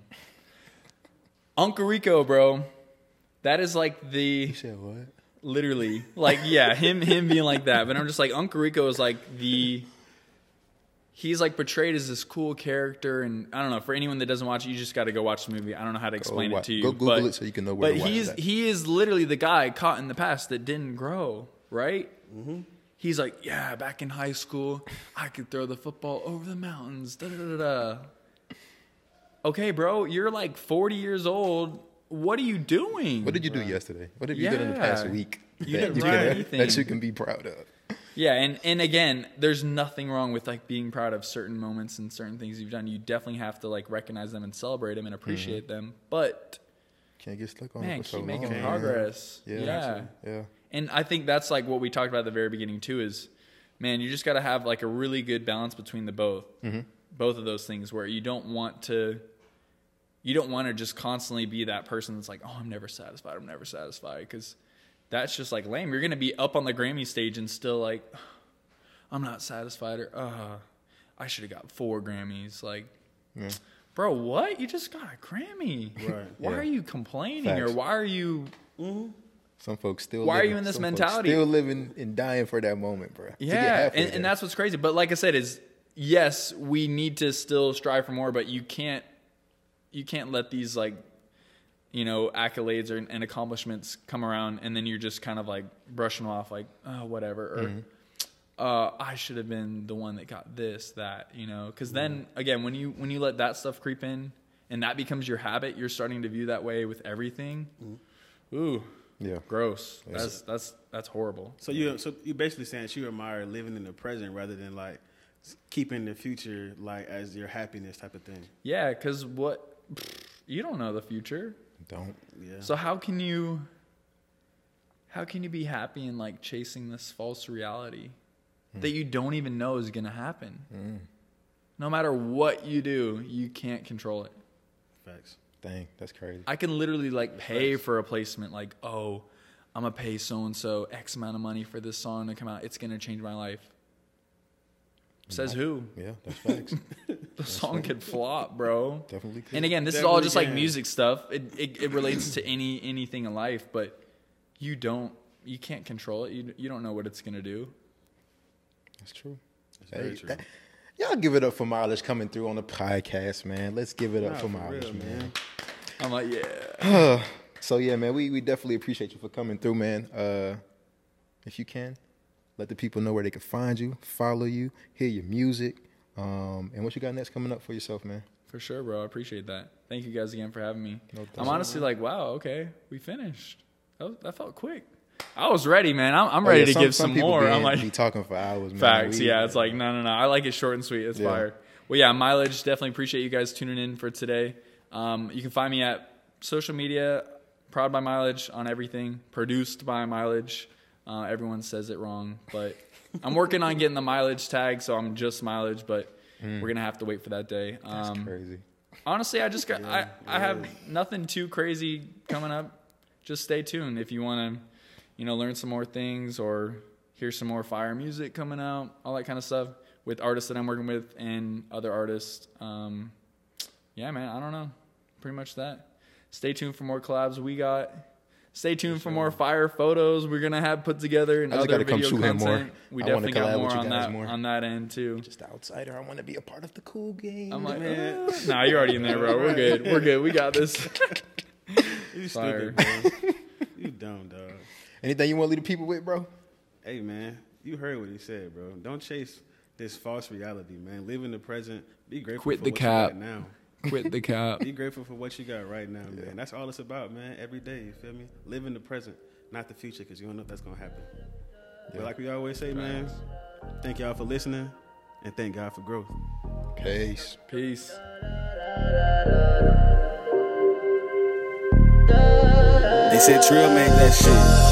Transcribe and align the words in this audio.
Uncle 1.57 1.85
Rico, 1.85 2.25
bro. 2.25 2.65
That 3.43 3.61
is 3.61 3.77
like 3.77 4.11
the 4.11 4.23
You 4.49 4.55
said 4.55 4.79
what? 4.81 5.07
literally 5.43 6.05
like 6.17 6.41
yeah, 6.45 6.75
him 6.75 7.01
him 7.03 7.29
being 7.29 7.45
like 7.45 7.67
that. 7.67 7.87
But 7.87 7.97
I'm 7.97 8.07
just 8.07 8.19
like 8.19 8.33
Uncle 8.33 8.61
Rico 8.61 8.89
is 8.89 8.99
like 8.99 9.39
the 9.39 9.85
he's 11.21 11.41
like 11.41 11.57
portrayed 11.57 11.97
as 11.97 12.07
this 12.07 12.23
cool 12.23 12.55
character 12.55 13.23
and 13.23 13.49
I 13.53 13.61
don't 13.61 13.71
know, 13.73 13.81
for 13.81 13.93
anyone 13.93 14.19
that 14.19 14.27
doesn't 14.27 14.47
watch 14.47 14.65
it, 14.67 14.69
you 14.71 14.79
just 14.79 14.95
gotta 14.95 15.11
go 15.11 15.21
watch 15.25 15.47
the 15.47 15.53
movie. 15.53 15.75
I 15.75 15.83
don't 15.83 15.93
know 15.93 15.99
how 15.99 16.11
to 16.11 16.17
explain 16.17 16.53
wa- 16.53 16.59
it 16.59 16.65
to 16.65 16.73
you. 16.75 16.83
go 16.83 16.93
Google 16.93 17.07
but, 17.09 17.25
it 17.25 17.35
so 17.35 17.45
you 17.45 17.51
can 17.51 17.65
know 17.65 17.75
where 17.75 17.91
But 17.91 17.97
to 17.97 18.01
watch 18.03 18.11
he's 18.11 18.27
that. 18.29 18.39
he 18.39 18.69
is 18.69 18.87
literally 18.87 19.25
the 19.25 19.35
guy 19.35 19.71
caught 19.71 19.99
in 19.99 20.07
the 20.07 20.15
past 20.15 20.49
that 20.51 20.65
didn't 20.65 20.95
grow, 20.95 21.49
right? 21.71 22.09
Mm-hmm. 22.33 22.61
He's 22.97 23.19
like, 23.19 23.45
yeah, 23.45 23.75
back 23.75 24.01
in 24.01 24.11
high 24.11 24.31
school, 24.33 24.87
I 25.17 25.27
could 25.29 25.51
throw 25.51 25.67
the 25.67 25.77
football 25.77 26.23
over 26.25 26.45
the 26.49 26.57
mountains. 26.57 27.17
Da 27.17 27.27
da 27.29 27.37
da 27.37 27.57
da. 27.57 27.99
Okay, 29.45 29.71
bro, 29.73 30.05
you're 30.05 30.31
like 30.31 30.57
40 30.57 30.95
years 30.97 31.27
old. 31.27 31.81
What 32.09 32.39
are 32.39 32.43
you 32.43 32.59
doing? 32.59 33.25
What 33.25 33.35
did 33.35 33.45
you 33.45 33.51
do 33.51 33.63
yesterday? 33.63 34.09
What 34.19 34.29
have 34.31 34.39
you 34.39 34.51
done 34.51 34.61
in 34.61 34.71
the 34.75 34.77
past 34.81 35.09
week? 35.09 35.41
You 35.59 35.73
that 35.73 35.81
didn't 35.81 35.97
you 35.97 36.03
do 36.03 36.09
can- 36.09 36.29
anything. 36.29 36.59
that 36.61 36.77
you 36.77 36.85
can 36.85 37.01
be 37.01 37.11
proud 37.13 37.45
of. 37.47 37.55
Yeah, 38.19 38.33
and 38.35 38.59
and 38.65 38.81
again, 38.81 39.27
there's 39.39 39.63
nothing 39.63 40.11
wrong 40.11 40.33
with 40.33 40.49
like 40.49 40.67
being 40.67 40.91
proud 40.91 41.13
of 41.13 41.25
certain 41.25 41.57
moments 41.57 42.01
and 42.01 42.13
certain 42.13 42.37
things 42.37 42.61
you've 42.61 42.71
done. 42.73 42.89
You 42.89 42.99
definitely 42.99 43.39
have 43.39 43.61
to 43.61 43.69
like 43.69 43.89
recognize 43.89 44.33
them 44.33 44.43
and 44.43 44.53
celebrate 44.53 44.95
them 44.97 45.07
and 45.07 45.15
appreciate 45.15 45.69
Mm-hmm. 45.69 45.73
them. 45.87 45.95
But 46.11 46.59
Can't 47.21 47.39
get 47.39 47.49
stuck 47.51 47.77
on 47.77 47.83
man, 47.83 48.01
it 48.01 48.03
for 48.03 48.09
so 48.09 48.17
keep 48.19 48.27
making 48.27 48.51
long, 48.53 48.63
progress. 48.63 49.41
Yeah. 49.47 49.59
yeah. 49.61 50.01
Yeah. 50.27 50.43
And 50.73 50.91
I 50.91 51.05
think 51.05 51.27
that's 51.27 51.49
like 51.51 51.67
what 51.69 51.79
we 51.81 51.91
talked 51.91 52.09
about 52.09 52.19
at 52.21 52.25
the 52.25 52.31
very 52.33 52.49
beginning 52.49 52.81
too 52.81 53.01
is 53.01 53.29
man, 53.79 54.01
you 54.01 54.11
just 54.11 54.25
got 54.25 54.33
to 54.33 54.41
have 54.41 54.67
like 54.67 54.83
a 54.83 54.87
really 54.89 55.23
good 55.23 55.47
balance 55.47 55.77
between 55.77 56.05
the 56.05 56.11
both. 56.13 56.45
Mm-hmm. 56.63 56.81
Both 57.17 57.39
of 57.39 57.45
those 57.45 57.69
things 57.69 57.93
where 57.93 58.05
you 58.07 58.21
don't 58.21 58.47
want 58.47 58.83
to 58.83 59.21
you 60.25 60.35
don't 60.35 60.51
want 60.51 60.67
to 60.67 60.75
just 60.75 60.97
constantly 60.97 61.47
be 61.47 61.65
that 61.67 61.85
person 61.85 62.17
that's 62.17 62.29
like, 62.29 62.41
"Oh, 62.45 62.57
I'm 62.59 62.69
never 62.69 62.89
satisfied. 62.89 63.37
I'm 63.37 63.47
never 63.47 63.65
satisfied" 63.65 64.29
cuz 64.29 64.57
that's 65.11 65.37
just 65.37 65.53
like 65.53 65.67
lame. 65.67 65.91
You're 65.93 66.01
going 66.01 66.11
to 66.11 66.17
be 66.17 66.35
up 66.37 66.57
on 66.57 66.65
the 66.65 66.75
Grammy 66.75 67.07
stage 67.07 67.39
and 67.39 67.49
still 67.49 67.79
like 67.79 68.03
I'm 69.13 69.23
not 69.23 69.43
satisfied 69.43 70.01
or 70.01 70.11
uh 70.15 70.57
I 71.21 71.27
should 71.27 71.43
have 71.43 71.51
got 71.51 71.73
4 71.73 72.01
Grammys 72.03 72.63
like 72.63 72.87
Yeah. 73.35 73.49
Bro, 73.95 74.13
what? 74.13 74.61
You 74.61 74.69
just 74.69 74.93
got 74.93 75.03
a 75.03 75.17
Grammy. 75.27 75.91
Right. 76.09 76.27
Why 76.39 76.51
Yeah. 76.53 76.57
are 76.59 76.63
you 76.63 76.83
complaining 76.83 77.59
or 77.59 77.71
why 77.73 77.89
are 77.89 78.05
you 78.05 78.45
Some 78.79 79.77
folks 79.81 80.05
still. 80.05 80.25
Why 80.25 80.39
are 80.41 80.45
you 80.45 80.57
in 80.57 80.63
this 80.65 80.79
mentality? 80.79 81.31
Still 81.31 81.47
living 81.47 81.93
and 81.97 82.15
dying 82.15 82.47
for 82.47 82.61
that 82.61 82.77
moment, 82.79 83.15
bro. 83.15 83.31
Yeah, 83.41 83.91
and, 83.93 84.11
and 84.13 84.25
that's 84.25 84.41
what's 84.41 84.55
crazy. 84.55 84.77
But 84.77 84.95
like 84.95 85.11
I 85.11 85.15
said, 85.15 85.35
is 85.35 85.61
yes, 85.97 86.53
we 86.55 86.87
need 86.87 87.17
to 87.17 87.33
still 87.33 87.75
strive 87.75 88.07
for 88.07 88.13
more, 88.13 88.31
but 88.31 88.47
you 88.47 88.63
can't 88.63 89.05
you 89.91 90.05
can't 90.05 90.31
let 90.31 90.51
these 90.53 90.77
like 90.77 90.95
you 91.93 92.05
know 92.05 92.31
accolades 92.35 92.91
or, 92.91 92.99
and 92.99 93.23
accomplishments 93.23 93.97
come 94.07 94.25
around 94.25 94.61
and 94.63 94.77
then 94.77 94.85
you're 94.87 94.99
just 94.99 95.23
kind 95.23 95.39
of 95.39 95.49
like 95.49 95.65
brushing 95.91 96.27
them 96.27 96.33
off 96.35 96.51
like 96.51 96.67
oh 96.87 97.05
whatever 97.05 97.47
or 97.47 97.63
Mm-hmm. 97.65 97.79
uh, 98.59 98.91
I 98.99 99.15
should 99.15 99.37
have 99.37 99.49
been 99.49 99.87
the 99.87 99.95
one 99.95 100.17
that 100.17 100.27
got 100.27 100.55
this 100.57 100.91
that 100.93 101.31
you 101.35 101.47
know 101.47 101.67
because 101.67 101.93
then 101.93 102.27
again 102.37 102.63
when 102.63 102.75
you 102.75 102.91
when 102.91 103.11
you 103.11 103.21
let 103.21 103.39
that 103.39 103.57
stuff 103.57 103.81
creep 103.81 104.05
in 104.05 104.33
and 104.71 104.83
that 104.83 104.97
becomes 104.97 105.27
your 105.27 105.39
habit 105.39 105.77
you're 105.79 105.89
starting 105.89 106.23
to 106.23 106.29
view 106.29 106.47
that 106.47 106.63
way 106.63 106.85
with 106.85 107.01
everything 107.07 107.67
ooh 108.53 108.83
yeah. 109.21 109.39
gross 109.49 110.03
that's 110.07 110.43
that's 110.43 110.75
that's 110.93 111.09
horrible 111.09 111.55
So 111.59 111.73
you 111.73 111.99
so 111.99 112.15
you 112.23 112.35
basically 112.35 112.67
saying 112.67 112.85
that 112.85 112.97
you 112.97 113.09
admire 113.09 113.47
living 113.47 113.77
in 113.77 113.85
the 113.85 113.93
present 113.93 114.35
rather 114.35 114.55
than 114.55 114.77
like 114.77 115.01
keeping 115.71 116.05
the 116.05 116.15
future 116.15 116.75
like 116.79 117.09
as 117.09 117.35
your 117.35 117.47
happiness 117.49 117.97
type 117.97 118.15
of 118.15 118.23
thing. 118.23 118.45
Yeah, 118.63 118.91
because 118.91 119.25
what 119.25 119.79
you 120.47 120.63
don't 120.63 120.79
know 120.79 120.93
the 120.93 121.01
future. 121.03 121.55
Don't. 121.87 122.17
Yeah. 122.41 122.61
So 122.61 122.75
how 122.77 122.97
can 122.97 123.21
you 123.21 123.63
how 125.09 125.25
can 125.25 125.43
you 125.43 125.49
be 125.49 125.65
happy 125.65 126.07
in 126.07 126.19
like 126.19 126.43
chasing 126.43 126.91
this 126.91 127.11
false 127.11 127.49
reality 127.49 128.11
hmm. 128.73 128.81
that 128.81 128.91
you 128.91 129.05
don't 129.05 129.35
even 129.35 129.59
know 129.59 129.77
is 129.77 129.91
gonna 129.91 130.11
happen? 130.11 130.59
Hmm. 130.73 130.97
No 131.79 131.89
matter 131.89 132.13
what 132.13 132.67
you 132.67 132.83
do, 132.83 133.23
you 133.27 133.49
can't 133.49 133.85
control 133.85 134.25
it. 134.25 134.33
Facts. 135.05 135.37
Dang, 135.63 135.87
that's 135.99 136.13
crazy. 136.13 136.43
I 136.47 136.57
can 136.57 136.77
literally 136.79 137.11
like 137.11 137.39
pay 137.39 137.77
for 137.77 137.99
a 137.99 138.05
placement, 138.05 138.53
like, 138.53 138.75
oh, 138.83 139.23
I'm 139.75 139.83
gonna 139.83 139.93
pay 139.93 140.19
so 140.19 140.45
and 140.45 140.57
so 140.57 140.89
X 140.91 141.17
amount 141.17 141.37
of 141.37 141.41
money 141.41 141.65
for 141.65 141.81
this 141.81 141.97
song 141.97 142.27
to 142.29 142.35
come 142.35 142.49
out. 142.49 142.65
It's 142.65 142.79
gonna 142.79 142.99
change 142.99 143.23
my 143.23 143.35
life. 143.35 143.61
Says 145.29 145.53
who? 145.53 145.83
Yeah, 145.97 146.13
that's 146.25 146.39
facts. 146.39 146.75
The 147.37 147.45
song 147.45 147.83
could 147.83 148.03
flop, 148.03 148.57
bro. 148.57 149.05
Definitely. 149.09 149.43
Could. 149.43 149.55
And 149.55 149.65
again, 149.65 149.85
this 149.85 149.95
is 149.95 150.03
all 150.03 150.15
Definitely 150.17 150.25
just 150.27 150.37
like 150.37 150.51
music 150.53 150.87
stuff. 150.87 151.23
It, 151.31 151.53
it 151.57 151.83
it 151.85 151.93
relates 151.93 152.33
to 152.35 152.45
any 152.45 152.83
anything 152.83 153.27
in 153.27 153.35
life, 153.35 153.69
but 153.71 153.97
you 154.59 154.75
don't 154.75 155.13
you 155.45 155.57
can't 155.57 155.85
control 155.85 156.25
it. 156.25 156.33
You 156.33 156.53
you 156.57 156.69
don't 156.69 156.83
know 156.83 156.93
what 156.93 157.07
it's 157.07 157.23
gonna 157.23 157.41
do. 157.43 157.73
That's 158.99 159.13
true. 159.13 159.39
That's 159.79 159.91
very 159.91 160.17
true. 160.17 160.29
that- 160.31 160.41
y'all 160.99 161.15
give 161.15 161.37
it 161.37 161.45
up 161.45 161.53
for 161.55 161.65
mileage 161.65 162.03
coming 162.03 162.29
through 162.29 162.49
on 162.49 162.57
the 162.57 162.63
podcast, 162.65 163.45
man. 163.45 163.77
Let's 163.77 163.93
give 163.93 164.17
it 164.17 164.25
up 164.25 164.33
Nah, 164.33 164.39
for 164.39 164.43
for 164.43 164.49
mileage, 164.49 164.85
real, 164.87 164.95
man. 164.95 165.19
man. 165.19 165.33
I'm 166.01 166.11
like, 166.11 166.27
yeah. 166.33 167.23
So 167.61 167.77
yeah, 167.79 167.95
man, 167.97 168.15
we, 168.15 168.31
we 168.31 168.41
definitely 168.41 168.77
appreciate 168.77 169.13
you 169.13 169.19
for 169.19 169.29
coming 169.29 169.59
through, 169.59 169.75
man. 169.75 170.07
Uh, 170.13 170.55
if 171.45 171.59
you 171.59 171.65
can, 171.65 171.97
let 172.59 172.69
the 172.69 172.75
people 172.75 173.01
know 173.01 173.13
where 173.13 173.23
they 173.23 173.31
can 173.31 173.41
find 173.41 173.79
you, 173.79 173.97
follow 174.03 174.45
you, 174.45 174.71
hear 174.95 175.09
your 175.09 175.25
music, 175.25 175.77
um, 176.17 176.71
and 176.75 176.85
what 176.85 176.95
you 176.95 177.01
got 177.01 177.15
next 177.15 177.31
coming 177.31 177.53
up 177.53 177.63
for 177.63 177.73
yourself, 177.73 178.05
man. 178.05 178.23
For 178.49 178.59
sure, 178.59 178.83
bro. 178.83 179.03
I 179.03 179.05
appreciate 179.05 179.47
that. 179.47 179.69
Thank 179.89 180.05
you 180.05 180.13
guys 180.13 180.33
again 180.33 180.51
for 180.53 180.61
having 180.61 180.83
me. 180.83 181.01
No 181.15 181.27
I'm 181.37 181.49
honestly 181.49 181.81
like, 181.81 182.01
wow, 182.01 182.29
okay, 182.31 182.69
we 182.91 182.99
finished. 182.99 183.63
That, 183.99 184.09
was, 184.09 184.17
that 184.23 184.37
felt 184.37 184.55
quick. 184.55 184.85
I 185.37 185.49
was 185.51 185.67
ready, 185.67 185.93
man. 185.93 186.15
I'm, 186.15 186.29
I'm 186.29 186.45
Oh, 186.47 186.49
ready 186.49 186.61
yeah, 186.61 186.73
to 186.73 186.81
give 186.81 186.95
some, 186.95 187.13
people 187.15 187.29
more. 187.29 187.41
Be, 187.43 187.47
I'm 187.49 187.63
like, 187.63 187.81
be 187.81 187.91
talking 187.91 188.25
for 188.25 188.37
hours, 188.37 188.73
man. 188.73 188.81
facts. 188.81 189.19
We- 189.19 189.27
yeah, 189.27 189.45
it's 189.45 189.55
like, 189.55 189.75
no, 189.75 189.93
no, 189.93 190.03
no. 190.03 190.11
I 190.11 190.25
like 190.27 190.47
it 190.47 190.53
short 190.53 190.75
and 190.75 190.85
sweet. 190.85 191.05
It's 191.07 191.19
Yeah. 191.19 191.29
fire. 191.29 191.55
Well, 191.89 191.99
yeah, 191.99 192.13
mileage. 192.13 192.59
Definitely 192.65 192.91
appreciate 192.91 193.23
you 193.23 193.29
guys 193.31 193.53
tuning 193.53 193.79
in 193.79 193.97
for 193.97 194.11
today. 194.11 194.57
Um, 194.93 195.31
you 195.33 195.43
can 195.43 195.51
find 195.51 195.71
me 195.71 195.83
at 195.83 196.11
social 196.41 196.75
media, 196.75 197.25
proud 197.71 197.93
by 197.93 198.01
mileage 198.01 198.51
on 198.53 198.69
everything, 198.69 199.21
produced 199.31 199.85
by 199.87 200.05
mileage. 200.07 200.69
Uh, 201.09 201.23
everyone 201.23 201.63
says 201.63 201.89
it 201.91 201.99
wrong, 201.99 202.39
but 202.53 202.77
I'm 203.23 203.35
working 203.35 203.63
on 203.63 203.79
getting 203.79 203.95
the 203.95 204.03
mileage 204.03 204.49
tag, 204.51 204.83
so 204.83 204.95
I'm 204.95 205.15
just 205.15 205.43
mileage. 205.43 205.85
But 205.87 206.15
we're 206.43 206.69
gonna 206.69 206.83
have 206.83 206.99
to 206.99 207.05
wait 207.07 207.23
for 207.25 207.31
that 207.31 207.49
day. 207.49 207.79
That's 207.83 208.11
Um, 208.11 208.25
crazy. 208.25 208.59
honestly, 209.07 209.41
I 209.43 209.49
just 209.49 209.67
got 209.67 209.85
I, 209.85 210.07
I 210.27 210.39
have 210.39 210.67
nothing 210.87 211.27
too 211.27 211.49
crazy 211.49 212.03
coming 212.29 212.51
up. 212.53 212.85
Just 213.23 213.43
stay 213.45 213.63
tuned 213.63 213.99
if 213.99 214.13
you 214.13 214.23
want 214.23 214.55
to, 214.55 214.61
you 215.17 215.25
know, 215.25 215.35
learn 215.37 215.55
some 215.55 215.71
more 215.71 215.85
things 215.85 216.39
or 216.39 216.77
hear 217.15 217.33
some 217.33 217.49
more 217.49 217.63
fire 217.65 217.95
music 217.95 218.35
coming 218.35 218.61
out, 218.61 218.95
all 219.05 219.15
that 219.15 219.25
kind 219.25 219.39
of 219.39 219.45
stuff 219.45 219.69
with 220.05 220.21
artists 220.21 220.49
that 220.49 220.57
I'm 220.57 220.67
working 220.67 220.87
with 220.87 221.15
and 221.19 221.65
other 221.71 221.93
artists. 221.93 222.47
Um, 222.61 223.11
yeah, 223.95 224.11
man, 224.13 224.29
I 224.29 224.39
don't 224.41 224.53
know, 224.53 224.71
pretty 225.21 225.35
much 225.37 225.55
that. 225.57 225.89
Stay 226.31 226.53
tuned 226.53 226.77
for 226.77 226.85
more 226.85 227.01
collabs 227.01 227.39
we 227.39 227.57
got. 227.57 227.91
Stay 228.59 228.75
tuned 228.75 229.01
for 229.01 229.13
more 229.13 229.31
fire 229.31 229.69
photos 229.69 230.27
we're 230.27 230.41
gonna 230.41 230.61
have 230.61 230.83
put 230.83 230.99
together 230.99 231.45
and 231.45 231.55
I 231.55 231.59
just 231.59 231.69
other 231.69 231.79
gotta 231.79 231.85
come 231.85 232.01
video 232.01 232.11
shoot 232.11 232.25
him 232.25 232.37
more. 232.39 232.49
content. 232.49 232.73
We 232.91 233.05
I 233.05 233.07
definitely 233.07 233.33
got 233.33 233.57
more 233.57 233.71
on 233.71 233.89
that 233.91 234.11
more. 234.11 234.27
on 234.27 234.43
that 234.43 234.65
end 234.65 234.91
too. 234.91 235.21
Just 235.21 235.39
the 235.39 235.49
outsider. 235.49 235.97
I 235.97 236.01
want 236.01 236.17
to 236.17 236.25
be 236.25 236.35
a 236.35 236.41
part 236.41 236.65
of 236.65 236.75
the 236.75 236.81
cool 236.81 237.13
game. 237.13 237.53
I'm 237.53 237.63
like, 237.63 237.79
Man. 237.79 238.29
uh, 238.29 238.33
nah, 238.49 238.65
you're 238.65 238.79
already 238.79 238.97
in 238.97 239.03
there, 239.03 239.17
bro. 239.17 239.39
We're 239.39 239.55
good. 239.55 239.85
We're 239.85 240.01
good. 240.01 240.23
We 240.23 240.33
got 240.33 240.55
this. 240.55 240.89
You 242.17 242.29
Fire. 242.29 242.75
stupid, 242.77 243.13
bro. 243.21 243.31
you 243.79 243.91
dumb, 243.93 244.29
dog. 244.29 244.51
Anything 245.05 245.29
you 245.29 245.37
want 245.37 245.51
to 245.51 245.51
leave 245.51 245.63
the 245.63 245.69
people 245.69 245.87
with, 245.87 246.05
bro? 246.05 246.27
Hey, 246.83 247.01
man, 247.01 247.39
you 247.63 247.77
heard 247.77 248.01
what 248.01 248.09
he 248.09 248.19
said, 248.19 248.53
bro. 248.55 248.73
Don't 248.83 249.01
chase 249.01 249.39
this 249.77 249.97
false 249.97 250.33
reality, 250.33 250.79
man. 250.79 251.07
Live 251.07 251.23
in 251.23 251.31
the 251.31 251.39
present. 251.39 251.85
Be 252.09 252.21
grateful 252.21 252.43
Quit 252.43 252.59
for 252.59 252.65
the 252.65 252.71
what 252.73 252.81
cap. 252.81 253.15
you 253.15 253.21
got 253.21 253.25
now. 253.25 253.45
Quit 253.85 254.11
the 254.11 254.21
cap. 254.21 254.61
Be 254.61 254.73
grateful 254.73 255.05
for 255.05 255.15
what 255.15 255.39
you 255.39 255.45
got 255.45 255.69
right 255.69 255.89
now, 255.89 256.05
man. 256.11 256.35
That's 256.35 256.53
all 256.53 256.69
it's 256.69 256.81
about, 256.81 257.13
man. 257.13 257.37
Every 257.39 257.61
day, 257.61 257.85
you 257.85 257.93
feel 257.93 258.13
me? 258.13 258.27
Live 258.45 258.67
in 258.67 258.75
the 258.75 258.81
present, 258.81 259.17
not 259.53 259.69
the 259.69 259.75
future, 259.75 260.05
because 260.05 260.21
you 260.21 260.27
don't 260.27 260.37
know 260.37 260.43
if 260.43 260.49
that's 260.49 260.61
gonna 260.61 260.77
happen. 260.77 261.03
But 261.95 262.03
like 262.03 262.19
we 262.19 262.29
always 262.29 262.59
say, 262.59 262.73
man, 262.73 263.09
thank 263.83 263.99
y'all 263.99 264.15
for 264.15 264.25
listening, 264.25 264.71
and 265.25 265.37
thank 265.37 265.55
God 265.55 265.75
for 265.75 265.81
growth. 265.83 266.07
Peace. 266.77 267.37
Peace. 267.49 267.91
They 273.11 273.19
said 273.21 273.43
Trill 273.43 273.73
made 273.75 273.91
that 273.91 274.13
shit. 274.13 274.68